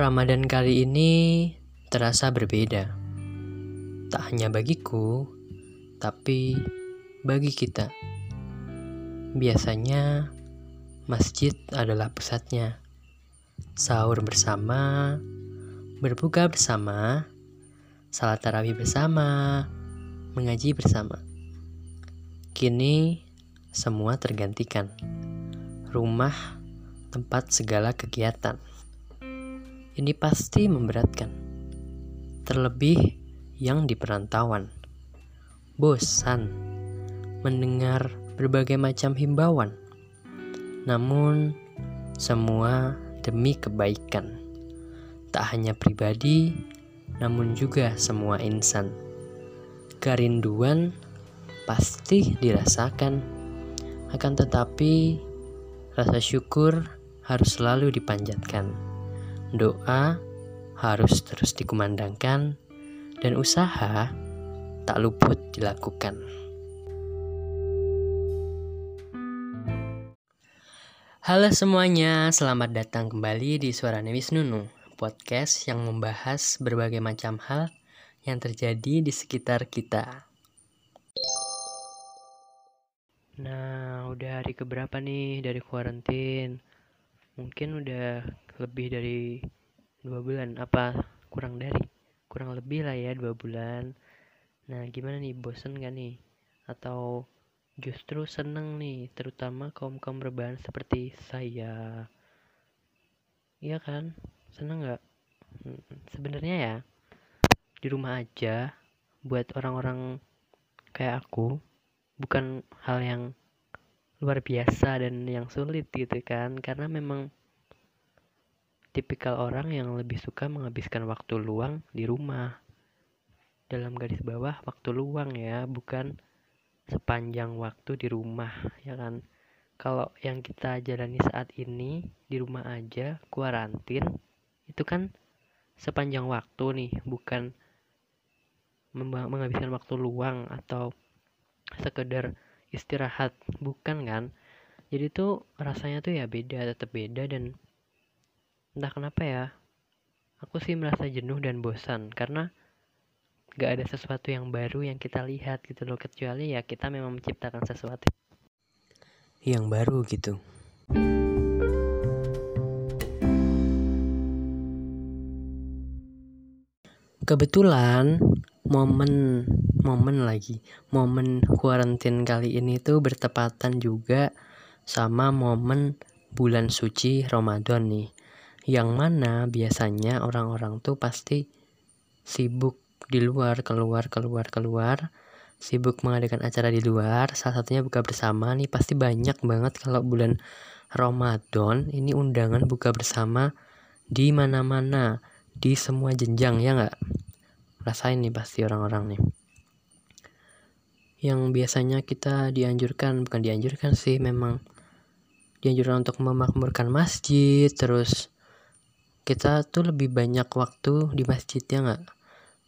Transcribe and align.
Ramadan 0.00 0.48
kali 0.48 0.88
ini 0.88 1.12
terasa 1.92 2.32
berbeda. 2.32 2.88
Tak 4.08 4.32
hanya 4.32 4.48
bagiku, 4.48 5.28
tapi 6.00 6.56
bagi 7.20 7.52
kita. 7.52 7.92
Biasanya 9.36 10.32
masjid 11.04 11.52
adalah 11.76 12.08
pusatnya. 12.16 12.80
Sahur 13.76 14.24
bersama, 14.24 15.20
berbuka 16.00 16.48
bersama, 16.48 17.28
salat 18.08 18.40
tarawih 18.40 18.72
bersama, 18.72 19.68
mengaji 20.32 20.72
bersama. 20.72 21.20
Kini 22.56 23.20
semua 23.68 24.16
tergantikan. 24.16 24.88
Rumah 25.92 26.56
tempat 27.12 27.52
segala 27.52 27.92
kegiatan 27.92 28.69
ini 30.00 30.16
pasti 30.16 30.64
memberatkan. 30.64 31.28
Terlebih 32.48 33.20
yang 33.60 33.84
di 33.84 33.92
perantauan. 33.92 34.72
Bosan 35.76 36.48
mendengar 37.44 38.08
berbagai 38.40 38.80
macam 38.80 39.12
himbauan. 39.12 39.76
Namun, 40.88 41.52
semua 42.16 42.96
demi 43.20 43.52
kebaikan. 43.52 44.40
Tak 45.36 45.52
hanya 45.52 45.76
pribadi, 45.76 46.56
namun 47.20 47.52
juga 47.52 47.92
semua 48.00 48.40
insan. 48.40 48.88
Kerinduan 50.00 50.96
pasti 51.68 52.40
dirasakan. 52.40 53.20
Akan 54.16 54.32
tetapi, 54.32 55.20
rasa 55.92 56.16
syukur 56.24 56.88
harus 57.20 57.60
selalu 57.60 57.92
dipanjatkan 57.92 58.89
doa 59.50 60.14
harus 60.78 61.26
terus 61.26 61.50
dikumandangkan, 61.58 62.54
dan 63.18 63.32
usaha 63.34 64.08
tak 64.86 64.98
luput 65.02 65.36
dilakukan. 65.50 66.16
Halo 71.20 71.52
semuanya, 71.52 72.32
selamat 72.32 72.70
datang 72.72 73.12
kembali 73.12 73.60
di 73.60 73.70
Suara 73.76 74.00
Nevis 74.00 74.32
Nunu, 74.32 74.64
podcast 74.96 75.68
yang 75.68 75.84
membahas 75.84 76.56
berbagai 76.62 77.02
macam 77.02 77.36
hal 77.44 77.68
yang 78.24 78.40
terjadi 78.40 79.04
di 79.04 79.12
sekitar 79.12 79.68
kita. 79.68 80.30
Nah, 83.40 84.08
udah 84.08 84.40
hari 84.40 84.56
keberapa 84.56 84.96
nih 85.00 85.44
dari 85.44 85.60
kuarantin? 85.60 86.60
Mungkin 87.36 87.84
udah 87.84 88.24
lebih 88.60 88.86
dari 88.92 89.40
dua 90.04 90.20
bulan. 90.20 90.60
Apa 90.60 90.92
kurang 91.32 91.56
dari? 91.56 91.80
Kurang 92.28 92.52
lebih 92.52 92.84
lah 92.84 92.94
ya 92.94 93.16
dua 93.16 93.32
bulan. 93.32 93.96
Nah 94.68 94.84
gimana 94.92 95.16
nih? 95.16 95.32
Bosen 95.32 95.80
gak 95.80 95.96
nih? 95.96 96.20
Atau 96.68 97.24
justru 97.80 98.28
seneng 98.28 98.76
nih 98.76 99.08
terutama 99.16 99.72
kaum 99.72 99.96
kaum 99.96 100.20
rebahan 100.20 100.60
seperti 100.60 101.16
saya? 101.32 102.04
Iya 103.64 103.80
kan? 103.80 104.12
Seneng 104.52 104.84
nggak? 104.84 105.02
Sebenarnya 106.12 106.56
ya 106.60 106.76
di 107.80 107.88
rumah 107.88 108.20
aja 108.20 108.76
buat 109.24 109.48
orang-orang 109.56 110.20
kayak 110.92 111.24
aku 111.24 111.56
bukan 112.20 112.60
hal 112.84 113.00
yang 113.00 113.22
luar 114.20 114.44
biasa 114.44 115.00
dan 115.00 115.24
yang 115.24 115.48
sulit 115.48 115.88
gitu 115.88 116.20
kan? 116.20 116.60
Karena 116.60 116.84
memang 116.84 117.32
tipikal 118.90 119.38
orang 119.38 119.70
yang 119.70 119.94
lebih 119.94 120.18
suka 120.18 120.50
menghabiskan 120.50 121.06
waktu 121.06 121.38
luang 121.38 121.86
di 121.94 122.06
rumah. 122.10 122.58
Dalam 123.70 123.94
garis 123.94 124.18
bawah 124.18 124.58
waktu 124.66 124.90
luang 124.90 125.38
ya, 125.38 125.62
bukan 125.70 126.18
sepanjang 126.90 127.54
waktu 127.54 127.94
di 127.94 128.10
rumah, 128.10 128.50
ya 128.82 128.98
kan? 128.98 129.22
Kalau 129.78 130.10
yang 130.20 130.42
kita 130.42 130.82
jalani 130.82 131.22
saat 131.22 131.54
ini 131.54 132.02
di 132.26 132.36
rumah 132.42 132.66
aja, 132.66 133.22
kuarantin, 133.30 134.02
itu 134.66 134.82
kan 134.82 135.14
sepanjang 135.78 136.26
waktu 136.26 136.66
nih, 136.74 136.92
bukan 137.06 137.54
menghabiskan 138.92 139.70
waktu 139.70 139.94
luang 139.94 140.50
atau 140.50 140.90
sekedar 141.78 142.34
istirahat, 142.74 143.38
bukan 143.62 144.02
kan? 144.02 144.24
Jadi 144.90 145.06
tuh 145.14 145.46
rasanya 145.62 146.02
tuh 146.02 146.18
ya 146.18 146.26
beda, 146.26 146.66
tetap 146.74 146.90
beda 146.90 147.30
dan 147.30 147.54
Entah 148.70 148.94
kenapa 148.94 149.26
ya, 149.26 149.44
aku 150.38 150.62
sih 150.62 150.78
merasa 150.78 151.10
jenuh 151.10 151.42
dan 151.42 151.58
bosan 151.58 152.06
karena 152.06 152.54
gak 153.58 153.74
ada 153.74 153.84
sesuatu 153.90 154.30
yang 154.30 154.54
baru 154.54 154.86
yang 154.86 154.94
kita 154.94 155.26
lihat 155.26 155.66
gitu 155.66 155.82
loh. 155.82 155.98
Kecuali 155.98 156.54
ya 156.54 156.62
kita 156.62 156.86
memang 156.86 157.18
menciptakan 157.18 157.66
sesuatu. 157.66 158.06
Yang 159.42 159.64
baru 159.66 159.98
gitu. 160.06 160.38
Kebetulan 167.26 168.22
momen 168.70 169.12
momen 169.82 170.22
lagi 170.22 170.62
momen 170.94 171.42
kuarantin 171.58 172.22
kali 172.22 172.54
ini 172.54 172.78
tuh 172.78 173.02
bertepatan 173.02 173.82
juga 173.82 174.30
sama 174.86 175.34
momen 175.34 175.98
bulan 176.30 176.70
suci 176.70 177.26
Ramadan 177.26 177.90
nih 177.90 178.19
yang 178.68 178.92
mana 178.92 179.48
biasanya 179.48 180.20
orang-orang 180.20 180.80
tuh 180.84 180.96
pasti 181.00 181.48
sibuk 182.24 182.76
di 183.08 183.18
luar, 183.24 183.64
keluar, 183.64 184.06
keluar, 184.12 184.46
keluar, 184.52 185.10
sibuk 185.60 186.00
mengadakan 186.06 186.40
acara 186.44 186.72
di 186.72 186.80
luar, 186.80 187.32
salah 187.36 187.60
satunya 187.60 187.84
buka 187.84 188.00
bersama 188.00 188.52
nih 188.56 188.68
pasti 188.68 188.96
banyak 188.96 189.40
banget 189.44 189.76
kalau 189.76 190.00
bulan 190.00 190.40
Ramadan 190.90 191.86
ini 191.92 192.16
undangan 192.16 192.66
buka 192.66 192.90
bersama 192.90 193.54
di 194.10 194.34
mana-mana, 194.34 195.22
di 195.54 195.78
semua 195.78 196.10
jenjang 196.16 196.58
ya 196.58 196.74
nggak? 196.74 196.96
Rasain 197.86 198.18
nih 198.18 198.34
pasti 198.34 198.66
orang-orang 198.66 199.14
nih. 199.14 199.20
Yang 201.20 201.40
biasanya 201.52 201.98
kita 202.00 202.50
dianjurkan, 202.50 203.22
bukan 203.28 203.40
dianjurkan 203.44 203.92
sih, 203.92 204.16
memang 204.16 204.58
dianjurkan 205.60 206.02
untuk 206.02 206.16
memakmurkan 206.24 206.88
masjid, 206.88 207.68
terus 207.68 208.32
kita 209.24 209.62
tuh 209.68 209.92
lebih 209.92 210.10
banyak 210.10 210.46
waktu 210.46 211.12
di 211.14 211.22
masjid 211.28 211.62
ya 211.62 211.84
nggak? 211.84 212.02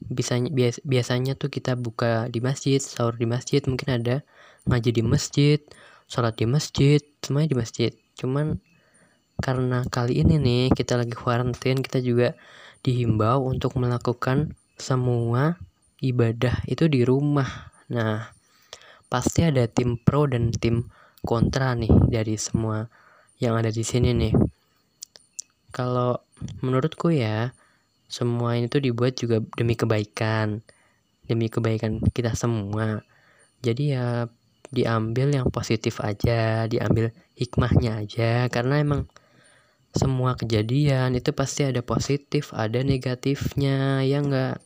Bisanya 0.02 0.50
bias, 0.50 0.82
biasanya 0.82 1.38
tuh 1.38 1.48
kita 1.48 1.78
buka 1.78 2.26
di 2.26 2.42
masjid 2.42 2.82
sahur 2.82 3.14
di 3.14 3.26
masjid 3.26 3.62
mungkin 3.64 4.02
ada 4.02 4.16
ngaji 4.66 4.90
di 4.94 5.02
masjid 5.02 5.58
sholat 6.10 6.36
di 6.36 6.46
masjid 6.46 7.00
semuanya 7.22 7.48
di 7.54 7.58
masjid. 7.58 7.92
Cuman 8.18 8.58
karena 9.40 9.82
kali 9.88 10.22
ini 10.22 10.36
nih 10.38 10.64
kita 10.74 11.00
lagi 11.00 11.14
karantin 11.16 11.80
kita 11.80 11.98
juga 12.02 12.36
dihimbau 12.82 13.46
untuk 13.46 13.78
melakukan 13.78 14.54
semua 14.76 15.56
ibadah 16.02 16.62
itu 16.66 16.90
di 16.90 17.06
rumah. 17.06 17.72
Nah 17.88 18.28
pasti 19.06 19.46
ada 19.46 19.64
tim 19.70 19.96
pro 20.00 20.26
dan 20.26 20.50
tim 20.52 20.90
kontra 21.22 21.78
nih 21.78 21.90
dari 22.10 22.34
semua 22.34 22.90
yang 23.38 23.58
ada 23.58 23.70
di 23.70 23.82
sini 23.86 24.10
nih 24.14 24.34
kalau 25.72 26.21
menurutku 26.60 27.09
ya 27.10 27.56
semua 28.12 28.60
ini 28.60 28.69
tuh 28.69 28.84
dibuat 28.84 29.16
juga 29.16 29.41
demi 29.56 29.72
kebaikan. 29.72 30.60
Demi 31.25 31.49
kebaikan 31.49 32.05
kita 32.12 32.37
semua. 32.37 33.00
Jadi 33.65 33.97
ya 33.97 34.28
diambil 34.69 35.32
yang 35.32 35.49
positif 35.49 36.00
aja 36.05 36.69
diambil 36.69 37.17
hikmahnya 37.41 38.05
aja. 38.05 38.52
Karena 38.52 38.85
emang 38.85 39.08
semua 39.96 40.37
kejadian 40.37 41.17
itu 41.17 41.32
pasti 41.32 41.64
ada 41.64 41.81
positif 41.81 42.52
ada 42.52 42.85
negatifnya. 42.85 44.05
Ya 44.05 44.20
enggak 44.20 44.61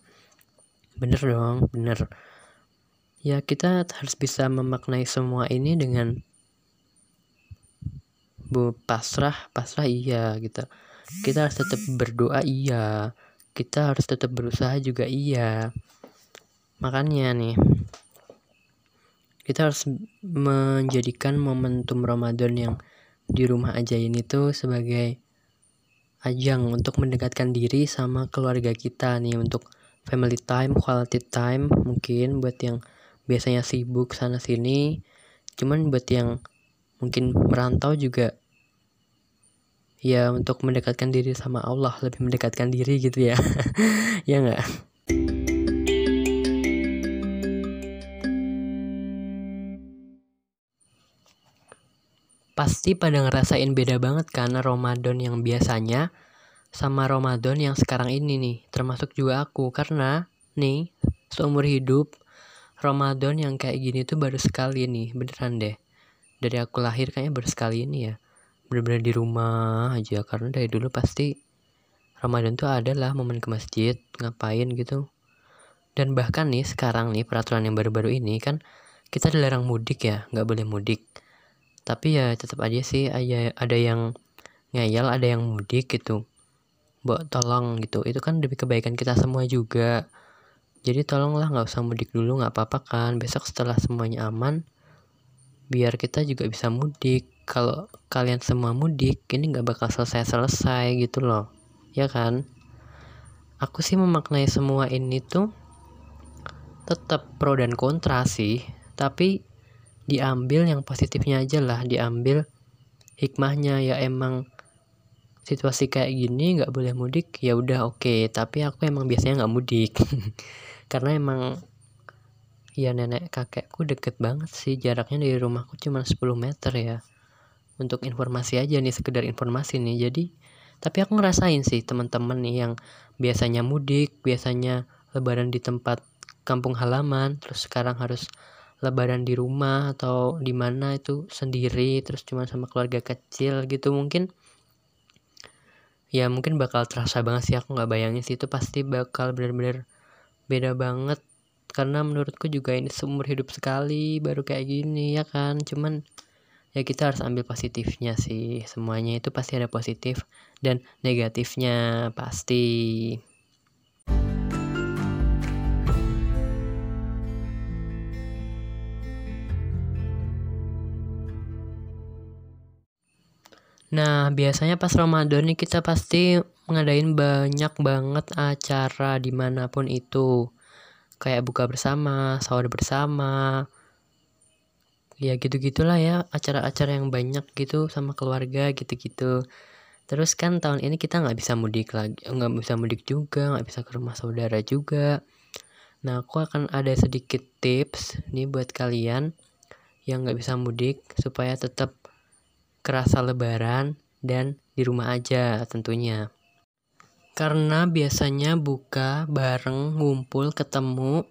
bener 0.98 1.22
dong 1.22 1.70
bener. 1.70 2.10
Ya 3.22 3.38
kita 3.46 3.86
harus 3.86 4.14
bisa 4.18 4.50
memaknai 4.50 5.06
semua 5.06 5.46
ini 5.46 5.78
dengan 5.78 6.18
bu 8.46 8.74
pasrah 8.86 9.50
pasrah 9.50 9.90
iya 9.90 10.38
gitu 10.38 10.62
kita 11.24 11.46
harus 11.48 11.56
tetap 11.58 11.80
berdoa 11.94 12.40
iya. 12.42 13.14
Kita 13.56 13.92
harus 13.92 14.04
tetap 14.04 14.30
berusaha 14.34 14.76
juga 14.82 15.08
iya. 15.08 15.70
Makanya 16.82 17.32
nih 17.32 17.56
kita 19.46 19.70
harus 19.70 19.86
menjadikan 20.26 21.38
momentum 21.38 22.02
Ramadan 22.02 22.52
yang 22.58 22.74
di 23.30 23.46
rumah 23.46 23.78
aja 23.78 23.94
ini 23.94 24.26
tuh 24.26 24.50
sebagai 24.50 25.22
ajang 26.26 26.66
untuk 26.74 26.98
mendekatkan 26.98 27.54
diri 27.54 27.86
sama 27.86 28.26
keluarga 28.26 28.74
kita 28.74 29.22
nih 29.22 29.38
untuk 29.38 29.70
family 30.02 30.34
time, 30.34 30.74
quality 30.74 31.22
time 31.22 31.70
mungkin 31.70 32.42
buat 32.42 32.58
yang 32.58 32.82
biasanya 33.30 33.62
sibuk 33.62 34.14
sana 34.14 34.42
sini 34.42 35.02
cuman 35.54 35.94
buat 35.94 36.06
yang 36.10 36.42
mungkin 36.98 37.30
merantau 37.30 37.94
juga 37.94 38.34
ya 40.06 40.30
untuk 40.30 40.62
mendekatkan 40.62 41.10
diri 41.10 41.34
sama 41.34 41.58
Allah 41.66 41.98
lebih 41.98 42.22
mendekatkan 42.22 42.70
diri 42.70 43.02
gitu 43.02 43.34
ya. 43.34 43.36
Ya 44.26 44.42
nggak? 44.42 44.62
Pasti 52.56 52.98
pada 52.98 53.22
ngerasain 53.22 53.70
beda 53.76 54.02
banget 54.02 54.26
kan 54.32 54.50
Ramadan 54.50 55.22
yang 55.22 55.46
biasanya 55.46 56.10
sama 56.74 57.06
Ramadan 57.06 57.60
yang 57.60 57.76
sekarang 57.78 58.10
ini 58.10 58.34
nih 58.38 58.56
termasuk 58.74 59.14
juga 59.14 59.46
aku. 59.46 59.70
Karena 59.70 60.26
nih 60.58 60.90
seumur 61.30 61.62
hidup 61.66 62.18
Ramadan 62.82 63.38
yang 63.38 63.54
kayak 63.58 63.78
gini 63.78 64.00
tuh 64.02 64.18
baru 64.18 64.38
sekali 64.42 64.90
nih 64.90 65.14
beneran 65.14 65.62
deh. 65.62 65.76
Dari 66.42 66.56
aku 66.58 66.82
lahir 66.82 67.14
kayaknya 67.14 67.30
baru 67.30 67.46
sekali 67.46 67.86
ini 67.86 68.10
ya 68.10 68.14
bener-bener 68.68 69.02
di 69.02 69.12
rumah 69.14 69.94
aja. 69.94 70.22
Karena 70.22 70.50
dari 70.50 70.68
dulu 70.70 70.90
pasti 70.90 71.34
Ramadan 72.20 72.56
tuh 72.56 72.70
adalah 72.70 73.12
momen 73.12 73.38
ke 73.38 73.48
masjid 73.50 73.94
ngapain 74.18 74.68
gitu. 74.74 75.08
Dan 75.96 76.12
bahkan 76.12 76.52
nih 76.52 76.64
sekarang 76.64 77.12
nih 77.12 77.24
peraturan 77.24 77.64
yang 77.64 77.76
baru-baru 77.76 78.20
ini 78.20 78.36
kan 78.36 78.60
kita 79.08 79.32
dilarang 79.32 79.64
mudik 79.64 80.04
ya 80.04 80.28
nggak 80.32 80.46
boleh 80.46 80.64
mudik. 80.68 81.04
Tapi 81.86 82.18
ya 82.18 82.34
tetap 82.34 82.60
aja 82.60 82.82
sih 82.82 83.08
ada 83.08 83.54
ada 83.54 83.76
yang 83.76 84.12
ngeyel 84.74 85.06
ada 85.08 85.24
yang 85.24 85.44
mudik 85.44 85.88
gitu. 85.88 86.26
Buat 87.06 87.30
tolong 87.30 87.78
gitu. 87.80 88.02
Itu 88.02 88.18
kan 88.18 88.42
demi 88.42 88.58
kebaikan 88.58 88.98
kita 88.98 89.14
semua 89.16 89.46
juga. 89.46 90.10
Jadi 90.82 91.02
tolonglah 91.06 91.48
nggak 91.48 91.66
usah 91.68 91.82
mudik 91.86 92.10
dulu 92.10 92.42
nggak 92.42 92.52
apa-apa 92.52 92.78
kan. 92.82 93.10
Besok 93.22 93.46
setelah 93.48 93.78
semuanya 93.78 94.28
aman 94.28 94.66
biar 95.66 95.98
kita 95.98 96.22
juga 96.22 96.46
bisa 96.46 96.70
mudik 96.70 97.26
kalau 97.46 97.86
kalian 98.10 98.42
semua 98.42 98.74
mudik 98.74 99.22
ini 99.30 99.54
nggak 99.54 99.64
bakal 99.70 99.86
selesai-selesai 99.86 100.98
gitu 100.98 101.22
loh. 101.22 101.46
Ya 101.94 102.10
kan? 102.10 102.42
Aku 103.62 103.80
sih 103.80 103.94
memaknai 103.94 104.50
semua 104.50 104.90
ini 104.90 105.22
tuh 105.22 105.54
tetap 106.84 107.38
pro 107.38 107.54
dan 107.54 107.72
kontra 107.78 108.26
sih. 108.26 108.66
Tapi 108.98 109.46
diambil 110.10 110.66
yang 110.66 110.82
positifnya 110.82 111.46
aja 111.46 111.62
lah 111.62 111.86
diambil 111.86 112.50
hikmahnya. 113.14 113.78
Ya 113.78 114.02
emang 114.02 114.50
situasi 115.46 115.86
kayak 115.86 116.10
gini 116.10 116.58
nggak 116.58 116.74
boleh 116.74 116.98
mudik 116.98 117.38
ya 117.38 117.54
udah 117.54 117.86
oke. 117.86 118.02
Okay. 118.02 118.26
tapi 118.26 118.66
aku 118.66 118.90
emang 118.90 119.06
biasanya 119.06 119.46
nggak 119.46 119.54
mudik. 119.54 119.94
Karena 120.90 121.14
emang 121.14 121.62
ya 122.74 122.90
nenek 122.90 123.30
kakekku 123.30 123.86
deket 123.86 124.18
banget 124.18 124.50
sih. 124.50 124.74
Jaraknya 124.74 125.22
dari 125.22 125.38
rumahku 125.38 125.78
cuma 125.78 126.02
10 126.02 126.18
meter 126.34 126.74
ya 126.74 126.98
untuk 127.76 128.04
informasi 128.04 128.60
aja 128.60 128.80
nih 128.80 128.94
sekedar 128.94 129.24
informasi 129.24 129.80
nih. 129.80 130.08
Jadi 130.08 130.24
tapi 130.80 131.00
aku 131.00 131.16
ngerasain 131.16 131.64
sih 131.64 131.80
teman-teman 131.80 132.36
nih 132.44 132.56
yang 132.68 132.72
biasanya 133.16 133.64
mudik 133.64 134.20
biasanya 134.20 134.84
lebaran 135.16 135.48
di 135.48 135.56
tempat 135.56 136.04
kampung 136.44 136.76
halaman 136.76 137.40
terus 137.40 137.64
sekarang 137.64 137.96
harus 137.96 138.28
lebaran 138.84 139.24
di 139.24 139.32
rumah 139.32 139.96
atau 139.96 140.36
di 140.36 140.52
mana 140.52 141.00
itu 141.00 141.24
sendiri 141.32 142.04
terus 142.04 142.22
cuma 142.28 142.44
sama 142.44 142.68
keluarga 142.68 143.00
kecil 143.00 143.64
gitu 143.64 143.92
mungkin. 143.96 144.28
Ya 146.12 146.30
mungkin 146.30 146.60
bakal 146.60 146.86
terasa 146.86 147.24
banget 147.24 147.42
sih 147.50 147.56
aku 147.58 147.72
nggak 147.72 147.90
bayangin 147.90 148.22
sih. 148.22 148.36
Itu 148.36 148.46
pasti 148.46 148.84
bakal 148.84 149.32
bener-bener 149.32 149.88
beda 150.46 150.76
banget. 150.76 151.18
Karena 151.72 152.00
menurutku 152.04 152.48
juga 152.48 152.72
ini 152.72 152.88
seumur 152.88 153.26
hidup 153.28 153.52
sekali 153.52 154.22
baru 154.22 154.44
kayak 154.44 154.64
gini 154.64 155.16
ya 155.18 155.24
kan? 155.26 155.60
Cuman 155.60 156.04
ya 156.76 156.84
kita 156.84 157.08
harus 157.08 157.24
ambil 157.24 157.48
positifnya 157.48 158.12
sih 158.20 158.60
semuanya 158.68 159.16
itu 159.16 159.32
pasti 159.32 159.56
ada 159.56 159.64
positif 159.64 160.28
dan 160.60 160.84
negatifnya 161.00 162.12
pasti 162.12 162.64
Nah, 173.86 174.34
biasanya 174.34 174.76
pas 174.76 174.92
Ramadan 174.92 175.46
nih 175.46 175.56
kita 175.56 175.78
pasti 175.80 176.36
ngadain 176.68 177.14
banyak 177.14 177.72
banget 177.80 178.26
acara 178.34 179.16
di 179.22 179.30
mana 179.30 179.70
pun 179.70 179.86
itu. 179.86 180.50
Kayak 181.22 181.46
buka 181.46 181.64
bersama, 181.70 182.36
sahur 182.44 182.66
bersama, 182.66 183.64
ya 185.16 185.40
gitu-gitulah 185.40 185.96
ya 185.96 186.16
acara-acara 186.28 187.00
yang 187.00 187.08
banyak 187.08 187.44
gitu 187.56 187.88
sama 187.88 188.12
keluarga 188.12 188.72
gitu-gitu. 188.76 189.44
Terus 190.06 190.38
kan 190.38 190.62
tahun 190.62 190.86
ini 190.86 190.96
kita 191.02 191.18
nggak 191.18 191.38
bisa 191.38 191.58
mudik 191.58 191.90
lagi, 191.96 192.22
nggak 192.22 192.62
bisa 192.62 192.78
mudik 192.78 193.02
juga, 193.02 193.56
nggak 193.56 193.66
bisa 193.66 193.80
ke 193.82 193.90
rumah 193.96 194.14
saudara 194.14 194.62
juga. 194.62 195.26
Nah, 196.06 196.22
aku 196.22 196.38
akan 196.46 196.70
ada 196.70 196.94
sedikit 196.94 197.42
tips 197.58 198.22
nih 198.30 198.46
buat 198.46 198.70
kalian 198.70 199.34
yang 200.06 200.22
nggak 200.22 200.38
bisa 200.38 200.54
mudik 200.54 201.02
supaya 201.18 201.58
tetap 201.58 201.98
kerasa 202.86 203.18
lebaran 203.18 203.98
dan 204.22 204.62
di 204.78 204.86
rumah 204.86 205.10
aja 205.10 205.66
tentunya. 205.66 206.30
Karena 207.34 207.84
biasanya 207.84 208.54
buka 208.54 209.26
bareng, 209.26 209.98
ngumpul, 209.98 210.54
ketemu, 210.54 211.26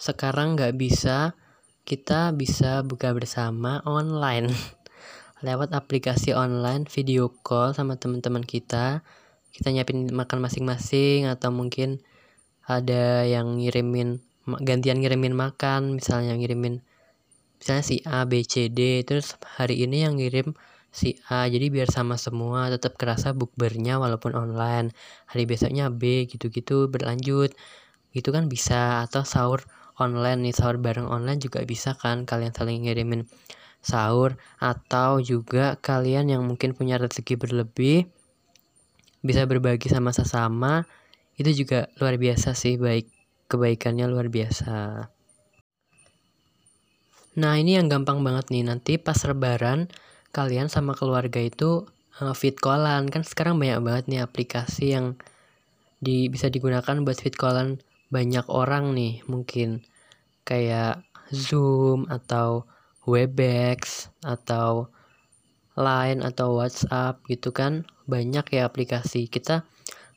sekarang 0.00 0.56
nggak 0.56 0.74
bisa, 0.80 1.36
kita 1.84 2.32
bisa 2.32 2.80
buka 2.80 3.12
bersama 3.12 3.84
online. 3.84 4.48
Lewat 5.46 5.76
aplikasi 5.76 6.32
online, 6.32 6.88
video 6.88 7.28
call 7.44 7.76
sama 7.76 8.00
teman-teman 8.00 8.40
kita, 8.40 9.04
kita 9.52 9.68
nyiapin 9.68 10.08
makan 10.08 10.40
masing-masing 10.40 11.28
atau 11.28 11.52
mungkin 11.52 12.00
ada 12.64 13.28
yang 13.28 13.60
ngirimin 13.60 14.24
gantian 14.64 15.00
ngirimin 15.00 15.36
makan 15.36 15.96
misalnya 15.96 16.36
ngirimin 16.36 16.80
misalnya 17.60 17.84
si 17.84 18.00
A 18.08 18.24
B 18.24 18.44
C 18.44 18.72
D 18.72 19.04
terus 19.04 19.36
hari 19.56 19.84
ini 19.84 20.08
yang 20.08 20.16
ngirim 20.16 20.56
si 20.94 21.18
A. 21.26 21.44
Jadi 21.50 21.68
biar 21.74 21.90
sama 21.90 22.14
semua 22.14 22.70
tetap 22.70 22.94
kerasa 22.94 23.34
bukbernya 23.34 23.98
walaupun 23.98 24.32
online. 24.38 24.94
Hari 25.26 25.44
besoknya 25.44 25.90
B 25.90 26.30
gitu-gitu 26.30 26.86
berlanjut. 26.86 27.50
Gitu 28.14 28.28
kan 28.30 28.46
bisa 28.46 29.02
atau 29.04 29.26
sahur 29.26 29.66
online 30.00 30.50
nih 30.50 30.54
sahur 30.54 30.80
bareng 30.80 31.06
online 31.06 31.38
juga 31.38 31.62
bisa 31.62 31.94
kan 31.94 32.26
kalian 32.26 32.50
saling 32.50 32.86
ngirimin 32.86 33.26
sahur 33.84 34.40
atau 34.58 35.20
juga 35.20 35.76
kalian 35.78 36.32
yang 36.32 36.42
mungkin 36.42 36.72
punya 36.72 36.96
rezeki 36.96 37.36
berlebih 37.36 38.08
bisa 39.24 39.44
berbagi 39.44 39.88
sama 39.92 40.10
sesama 40.10 40.88
itu 41.36 41.64
juga 41.64 41.90
luar 42.00 42.16
biasa 42.16 42.56
sih 42.56 42.78
baik 42.78 43.10
kebaikannya 43.50 44.06
luar 44.08 44.30
biasa. 44.32 45.10
Nah 47.34 47.54
ini 47.58 47.74
yang 47.74 47.90
gampang 47.90 48.22
banget 48.22 48.54
nih 48.54 48.62
nanti 48.62 48.94
pas 48.94 49.18
lebaran 49.26 49.90
kalian 50.30 50.70
sama 50.70 50.94
keluarga 50.94 51.42
itu 51.42 51.86
uh, 52.22 52.34
fit 52.34 52.54
callan. 52.54 53.10
Kan 53.10 53.26
sekarang 53.26 53.58
banyak 53.58 53.82
banget 53.82 54.04
nih 54.06 54.20
aplikasi 54.22 54.94
yang 54.94 55.18
di 55.98 56.30
bisa 56.30 56.46
digunakan 56.46 57.02
buat 57.02 57.18
fit 57.18 57.34
callan 57.34 57.82
banyak 58.12 58.46
orang 58.48 58.92
nih 58.92 59.24
mungkin 59.28 59.84
kayak 60.44 61.04
Zoom 61.32 62.04
atau 62.08 62.68
Webex 63.04 64.08
atau 64.24 64.88
Line 65.74 66.22
atau 66.22 66.54
WhatsApp 66.54 67.18
gitu 67.26 67.50
kan. 67.50 67.82
Banyak 68.06 68.46
ya 68.54 68.70
aplikasi. 68.70 69.26
Kita 69.26 69.66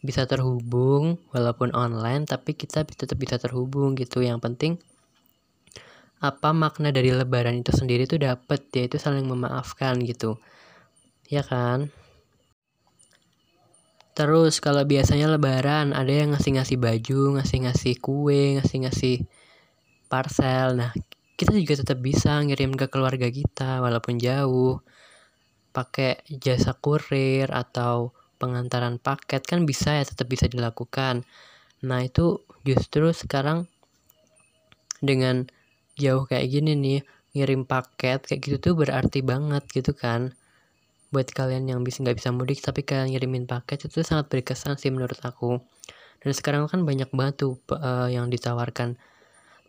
bisa 0.05 0.29
terhubung 0.29 1.17
walaupun 1.33 1.73
online 1.73 2.29
tapi 2.29 2.53
kita 2.53 2.85
tetap 2.85 3.17
bisa 3.17 3.41
terhubung 3.41 3.97
gitu. 3.97 4.21
Yang 4.21 4.39
penting 4.45 4.73
apa 6.17 6.49
makna 6.49 6.89
dari 6.89 7.13
lebaran 7.13 7.61
itu 7.61 7.69
sendiri 7.73 8.09
tuh 8.09 8.21
dapet 8.21 8.69
yaitu 8.77 9.01
saling 9.01 9.25
memaafkan 9.25 9.97
gitu. 10.05 10.37
Ya 11.25 11.41
kan 11.41 11.89
terus 14.17 14.57
kalau 14.57 14.81
biasanya 14.81 15.29
lebaran 15.29 15.93
ada 15.93 16.09
yang 16.09 16.33
ngasih-ngasih 16.33 16.81
baju 16.81 17.37
ngasih-ngasih 17.37 18.01
kue 18.01 18.57
ngasih-ngasih 18.57 19.29
parcel. 20.09 20.73
Nah 20.73 20.91
kita 21.37 21.53
juga 21.53 21.77
tetap 21.77 22.01
bisa 22.01 22.41
ngirim 22.41 22.73
ke 22.73 22.89
keluarga 22.89 23.29
kita 23.29 23.83
walaupun 23.83 24.17
jauh. 24.17 24.81
Pakai 25.69 26.25
jasa 26.33 26.73
kurir 26.73 27.53
atau 27.53 28.09
pengantaran 28.41 28.97
paket 28.97 29.45
kan 29.45 29.69
bisa 29.69 29.93
ya 29.93 30.03
tetap 30.09 30.25
bisa 30.25 30.49
dilakukan. 30.49 31.21
Nah 31.85 32.01
itu 32.01 32.41
justru 32.65 33.13
sekarang 33.13 33.69
dengan 34.97 35.45
jauh 35.93 36.25
kayak 36.25 36.49
gini 36.49 36.73
nih 36.73 37.01
ngirim 37.37 37.69
paket 37.69 38.25
kayak 38.25 38.41
gitu 38.41 38.57
tuh 38.57 38.73
berarti 38.73 39.21
banget 39.21 39.61
gitu 39.69 39.93
kan 39.93 40.33
buat 41.09 41.27
kalian 41.31 41.71
yang 41.71 41.79
bisa 41.87 42.03
nggak 42.03 42.19
bisa 42.19 42.35
mudik 42.35 42.59
tapi 42.59 42.83
kalian 42.83 43.15
ngirimin 43.15 43.47
paket 43.47 43.87
itu 43.87 44.03
sangat 44.03 44.27
berkesan 44.27 44.75
sih 44.75 44.91
menurut 44.91 45.17
aku. 45.23 45.59
Dan 46.19 46.31
sekarang 46.33 46.67
kan 46.67 46.83
banyak 46.83 47.07
banget 47.13 47.47
tuh 47.47 47.61
uh, 47.71 48.09
yang 48.11 48.27
ditawarkan 48.27 48.99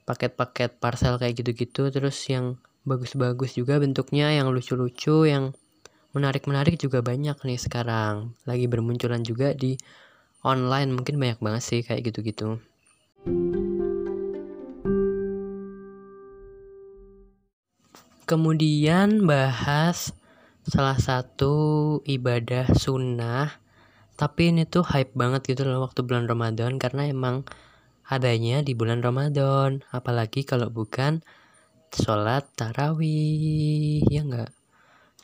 paket-paket 0.09 0.81
parcel 0.81 1.21
kayak 1.21 1.37
gitu-gitu 1.37 1.93
terus 1.93 2.17
yang 2.33 2.57
bagus-bagus 2.89 3.61
juga 3.61 3.77
bentuknya 3.77 4.33
yang 4.33 4.49
lucu-lucu 4.49 5.29
yang 5.29 5.53
menarik-menarik 6.17 6.81
juga 6.81 7.05
banyak 7.05 7.37
nih 7.45 7.61
sekarang. 7.61 8.33
Lagi 8.49 8.65
bermunculan 8.65 9.21
juga 9.21 9.53
di 9.53 9.77
online 10.43 10.97
mungkin 10.97 11.21
banyak 11.21 11.39
banget 11.45 11.63
sih 11.63 11.81
kayak 11.85 12.09
gitu-gitu. 12.09 12.59
Kemudian 18.29 19.25
bahas 19.25 20.13
salah 20.69 21.01
satu 21.01 21.53
ibadah 22.05 22.71
sunnah 22.77 23.51
tapi 24.19 24.51
ini 24.51 24.67
tuh 24.67 24.83
hype 24.85 25.15
banget 25.15 25.55
gitu 25.55 25.63
loh 25.65 25.87
waktu 25.87 26.03
bulan 26.03 26.27
Ramadan 26.27 26.77
karena 26.77 27.07
emang 27.07 27.47
adanya 28.09 28.67
di 28.67 28.75
bulan 28.75 28.99
Ramadan. 28.99 29.87
Apalagi 29.95 30.43
kalau 30.43 30.75
bukan 30.75 31.23
sholat 31.95 32.51
tarawih 32.59 34.03
ya 34.11 34.27
enggak 34.27 34.51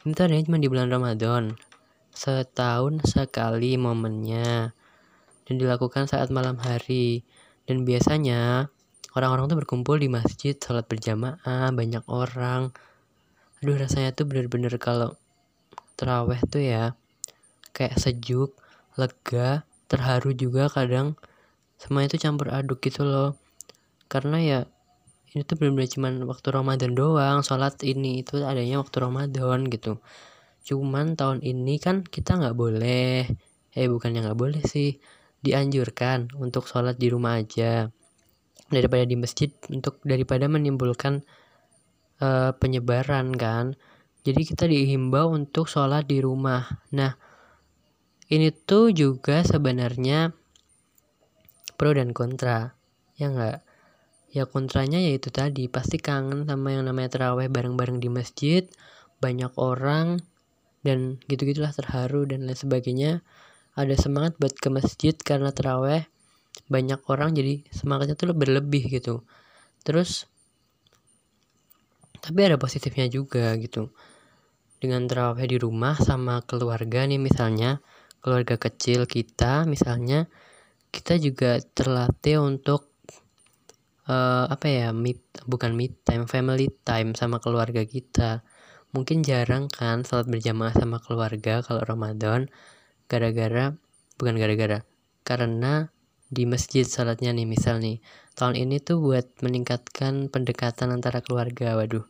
ini 0.05 0.13
tuh 0.13 0.29
adanya 0.29 0.45
cuma 0.45 0.61
di 0.61 0.69
bulan 0.69 0.93
Ramadan. 0.93 1.57
Setahun 2.13 3.09
sekali 3.09 3.81
momennya 3.81 4.77
dan 5.49 5.55
dilakukan 5.57 6.05
saat 6.05 6.29
malam 6.29 6.61
hari. 6.61 7.25
Dan 7.65 7.89
biasanya 7.89 8.69
orang-orang 9.17 9.49
tuh 9.49 9.59
berkumpul 9.65 9.97
di 9.97 10.13
masjid 10.13 10.53
sholat 10.61 10.85
berjamaah 10.85 11.73
banyak 11.73 12.05
orang. 12.05 12.77
Aduh 13.65 13.81
rasanya 13.81 14.13
tuh 14.13 14.29
bener-bener 14.29 14.77
kalau 14.77 15.17
teraweh 15.95 16.39
tuh 16.47 16.63
ya 16.63 16.95
kayak 17.75 17.99
sejuk 17.99 18.55
lega 18.95 19.67
terharu 19.91 20.35
juga 20.35 20.71
kadang. 20.71 21.19
Semua 21.79 22.07
itu 22.07 22.17
campur 22.17 22.55
aduk 22.55 22.81
gitu 22.81 23.03
loh. 23.03 23.37
Karena 24.07 24.39
ya 24.39 24.61
ini 25.35 25.43
tuh 25.43 25.59
benar-benar 25.59 25.91
cuman 25.91 26.15
waktu 26.31 26.49
Ramadan 26.55 26.93
doang 26.95 27.43
sholat 27.43 27.83
ini 27.83 28.23
itu 28.23 28.39
adanya 28.47 28.79
waktu 28.79 28.97
Ramadan 29.03 29.67
gitu. 29.67 29.99
Cuman 30.65 31.19
tahun 31.19 31.43
ini 31.43 31.83
kan 31.83 32.07
kita 32.07 32.39
nggak 32.39 32.57
boleh 32.57 33.27
eh 33.75 33.89
bukannya 33.91 34.23
nggak 34.23 34.39
boleh 34.39 34.63
sih 34.63 35.03
dianjurkan 35.43 36.33
untuk 36.39 36.71
sholat 36.71 36.97
di 36.97 37.11
rumah 37.11 37.43
aja. 37.43 37.91
Daripada 38.71 39.05
di 39.05 39.19
masjid 39.19 39.51
untuk 39.69 39.99
daripada 40.07 40.47
menimbulkan 40.47 41.27
uh, 42.23 42.55
penyebaran 42.57 43.35
kan 43.35 43.75
jadi 44.25 44.41
kita 44.41 44.65
dihimbau 44.65 45.37
untuk 45.37 45.69
sholat 45.69 46.09
di 46.09 46.25
rumah. 46.25 46.65
Nah 46.97 47.13
ini 48.33 48.49
tuh 48.49 48.89
juga 48.89 49.45
sebenarnya 49.45 50.33
pro 51.77 51.93
dan 51.93 52.17
kontra 52.17 52.73
ya 53.21 53.29
enggak 53.29 53.61
ya 54.33 54.49
kontranya 54.49 54.99
yaitu 54.99 55.29
tadi 55.29 55.69
pasti 55.69 56.01
kangen 56.01 56.49
sama 56.49 56.73
yang 56.73 56.89
namanya 56.89 57.13
terawih 57.13 57.53
bareng-bareng 57.53 58.01
di 58.01 58.09
masjid 58.09 58.65
banyak 59.21 59.53
orang 59.61 60.25
dan 60.81 61.21
gitu-gitulah 61.29 61.71
terharu 61.71 62.25
dan 62.25 62.49
lain 62.49 62.57
sebagainya. 62.57 63.13
Ada 63.77 64.09
semangat 64.09 64.41
buat 64.41 64.57
ke 64.57 64.73
masjid 64.73 65.15
karena 65.15 65.53
terawih 65.53 66.09
banyak 66.73 67.01
orang 67.13 67.37
jadi 67.37 67.61
semangatnya 67.71 68.17
tuh 68.17 68.33
berlebih 68.33 68.89
gitu. 68.89 69.21
Terus 69.85 70.27
tapi 72.25 72.41
ada 72.41 72.57
positifnya 72.57 73.05
juga 73.13 73.53
gitu 73.61 73.93
dengan 74.85 75.09
terawih 75.09 75.49
di 75.49 75.57
rumah 75.57 75.97
sama 75.97 76.45
keluarga 76.45 77.09
nih 77.09 77.17
misalnya 77.17 77.81
keluarga 78.21 78.61
kecil 78.61 79.09
kita 79.09 79.65
misalnya 79.65 80.29
kita 80.93 81.17
juga 81.17 81.59
terlatih 81.73 82.45
untuk 82.45 82.95
uh, 84.09 84.47
apa 84.47 84.67
ya 84.69 84.89
meet 84.93 85.21
bukan 85.49 85.73
meet 85.75 85.97
time 86.05 86.29
family 86.29 86.71
time 86.85 87.17
sama 87.17 87.41
keluarga 87.41 87.83
kita. 87.83 88.45
Mungkin 88.95 89.27
jarang 89.27 89.67
kan 89.67 90.07
salat 90.07 90.31
berjamaah 90.31 90.71
sama 90.71 91.03
keluarga 91.03 91.67
kalau 91.67 91.83
Ramadan 91.83 92.47
gara-gara 93.11 93.75
bukan 94.23 94.39
gara-gara 94.39 94.87
karena 95.27 95.91
di 96.31 96.47
masjid 96.47 96.87
salatnya 96.87 97.35
nih 97.35 97.47
misal 97.47 97.83
nih 97.83 97.99
tahun 98.39 98.55
ini 98.55 98.79
tuh 98.79 99.03
buat 99.03 99.27
meningkatkan 99.43 100.31
pendekatan 100.31 100.95
antara 100.95 101.19
keluarga 101.25 101.75
waduh. 101.75 102.07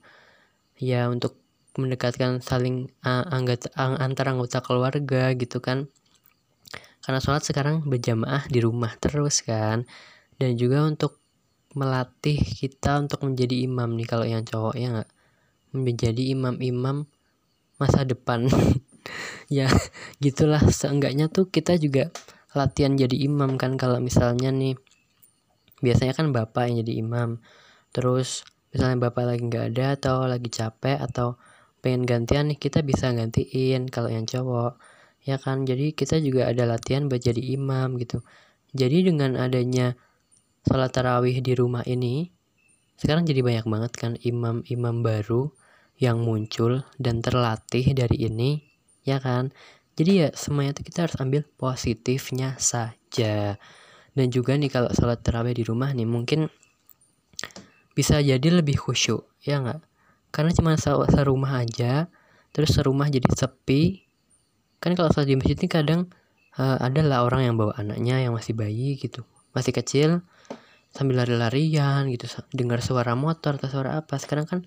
Ya 0.76 1.08
untuk 1.08 1.43
mendekatkan 1.74 2.38
saling 2.38 2.90
uh, 3.02 3.26
anggota, 3.30 3.70
antara 3.76 4.30
anggota 4.30 4.62
keluarga 4.62 5.34
gitu 5.34 5.58
kan. 5.58 5.90
Karena 7.04 7.20
sholat 7.20 7.44
sekarang 7.44 7.84
berjamaah 7.84 8.46
di 8.48 8.64
rumah 8.64 8.94
terus 8.96 9.44
kan. 9.44 9.84
Dan 10.38 10.56
juga 10.56 10.86
untuk 10.86 11.20
melatih 11.74 12.38
kita 12.38 13.02
untuk 13.02 13.26
menjadi 13.26 13.66
imam 13.66 13.90
nih 13.98 14.06
kalau 14.08 14.24
yang 14.24 14.46
cowok 14.46 14.74
ya 14.78 14.88
nggak? 14.94 15.10
Menjadi 15.74 16.22
imam-imam 16.32 17.06
masa 17.78 18.06
depan. 18.06 18.46
Ya 19.52 19.68
gitulah. 20.16 20.64
Seenggaknya 20.72 21.28
tuh 21.28 21.52
kita 21.52 21.76
juga 21.76 22.08
latihan 22.56 22.96
jadi 22.96 23.28
imam 23.28 23.60
kan. 23.60 23.76
Kalau 23.76 24.00
misalnya 24.00 24.48
nih 24.48 24.80
biasanya 25.84 26.16
kan 26.16 26.32
bapak 26.32 26.72
yang 26.72 26.80
jadi 26.80 27.04
imam. 27.04 27.44
Terus 27.92 28.48
misalnya 28.72 29.12
bapak 29.12 29.28
lagi 29.28 29.44
nggak 29.44 29.76
ada 29.76 29.86
atau 30.00 30.24
lagi 30.24 30.48
capek 30.48 30.96
atau 30.96 31.36
pengen 31.84 32.08
gantian 32.08 32.48
nih 32.48 32.56
kita 32.56 32.80
bisa 32.80 33.12
gantiin 33.12 33.92
kalau 33.92 34.08
yang 34.08 34.24
cowok 34.24 34.80
ya 35.28 35.36
kan? 35.36 35.68
Jadi 35.68 35.92
kita 35.92 36.16
juga 36.24 36.48
ada 36.48 36.64
latihan 36.64 37.12
buat 37.12 37.20
jadi 37.20 37.60
imam 37.60 38.00
gitu. 38.00 38.24
Jadi 38.72 39.12
dengan 39.12 39.36
adanya 39.36 39.92
sholat 40.64 40.96
tarawih 40.96 41.44
di 41.44 41.52
rumah 41.52 41.84
ini 41.84 42.32
sekarang 42.96 43.28
jadi 43.28 43.44
banyak 43.44 43.66
banget 43.68 43.92
kan 43.92 44.12
imam-imam 44.16 45.04
baru 45.04 45.52
yang 46.00 46.24
muncul 46.24 46.80
dan 46.96 47.20
terlatih 47.20 47.92
dari 47.92 48.24
ini 48.24 48.64
ya 49.04 49.20
kan? 49.20 49.52
Jadi 49.94 50.24
ya 50.24 50.28
semuanya 50.32 50.80
itu 50.80 50.88
kita 50.88 51.04
harus 51.04 51.20
ambil 51.20 51.44
positifnya 51.60 52.56
saja. 52.56 53.60
Dan 54.16 54.26
juga 54.32 54.56
nih 54.56 54.72
kalau 54.72 54.88
sholat 54.96 55.20
tarawih 55.20 55.52
di 55.52 55.68
rumah 55.68 55.92
nih 55.92 56.08
mungkin 56.08 56.48
bisa 57.94 58.18
jadi 58.18 58.48
lebih 58.50 58.74
khusyuk 58.74 59.22
ya 59.46 59.62
nggak 59.62 59.93
karena 60.34 60.50
cuma 60.50 60.74
serumah 60.74 61.62
aja 61.62 62.10
terus 62.50 62.74
serumah 62.74 63.06
jadi 63.06 63.26
sepi. 63.30 64.02
Kan 64.82 64.98
kalau 64.98 65.08
sholat 65.14 65.30
di 65.30 65.38
masjid 65.38 65.54
ini 65.54 65.70
kadang 65.70 66.00
uh, 66.58 66.76
ada 66.82 67.00
lah 67.06 67.22
orang 67.22 67.46
yang 67.46 67.54
bawa 67.54 67.78
anaknya 67.78 68.18
yang 68.26 68.34
masih 68.34 68.52
bayi 68.52 68.98
gitu 68.98 69.22
masih 69.54 69.70
kecil 69.70 70.10
sambil 70.90 71.22
lari-larian 71.22 72.10
gitu 72.10 72.26
dengar 72.50 72.82
suara 72.82 73.14
motor 73.14 73.62
atau 73.62 73.70
suara 73.70 74.02
apa. 74.02 74.18
Sekarang 74.18 74.50
kan 74.50 74.60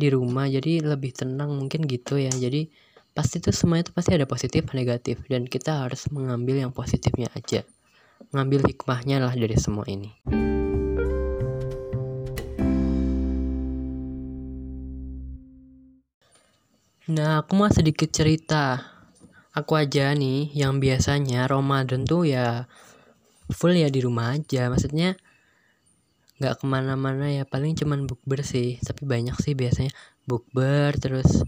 di 0.00 0.08
rumah 0.08 0.48
jadi 0.48 0.80
lebih 0.80 1.12
tenang 1.12 1.52
mungkin 1.52 1.84
gitu 1.84 2.16
ya. 2.16 2.32
Jadi 2.32 2.72
pasti 3.12 3.44
itu 3.44 3.52
semua 3.52 3.84
itu 3.84 3.92
pasti 3.92 4.16
ada 4.16 4.24
positif 4.24 4.72
negatif 4.72 5.20
dan 5.28 5.44
kita 5.44 5.84
harus 5.84 6.08
mengambil 6.08 6.56
yang 6.56 6.72
positifnya 6.72 7.28
aja. 7.36 7.68
Mengambil 8.32 8.64
hikmahnya 8.64 9.20
lah 9.20 9.36
dari 9.36 9.56
semua 9.60 9.84
ini 9.84 10.08
Nah, 17.10 17.42
aku 17.42 17.58
mau 17.58 17.66
sedikit 17.66 18.14
cerita. 18.14 18.78
Aku 19.58 19.74
aja 19.74 20.14
nih 20.14 20.54
yang 20.54 20.78
biasanya 20.78 21.50
Ramadan 21.50 22.06
tuh 22.06 22.30
ya 22.30 22.70
full 23.50 23.74
ya 23.74 23.90
di 23.90 23.98
rumah 24.06 24.38
aja. 24.38 24.70
Maksudnya 24.70 25.18
nggak 26.38 26.62
ke 26.62 26.64
mana-mana 26.70 27.26
ya. 27.26 27.42
Paling 27.42 27.74
cuman 27.74 28.06
bukber 28.06 28.46
sih. 28.46 28.78
Tapi 28.78 29.02
banyak 29.02 29.34
sih 29.42 29.58
biasanya 29.58 29.90
bukber 30.30 30.94
terus 31.02 31.42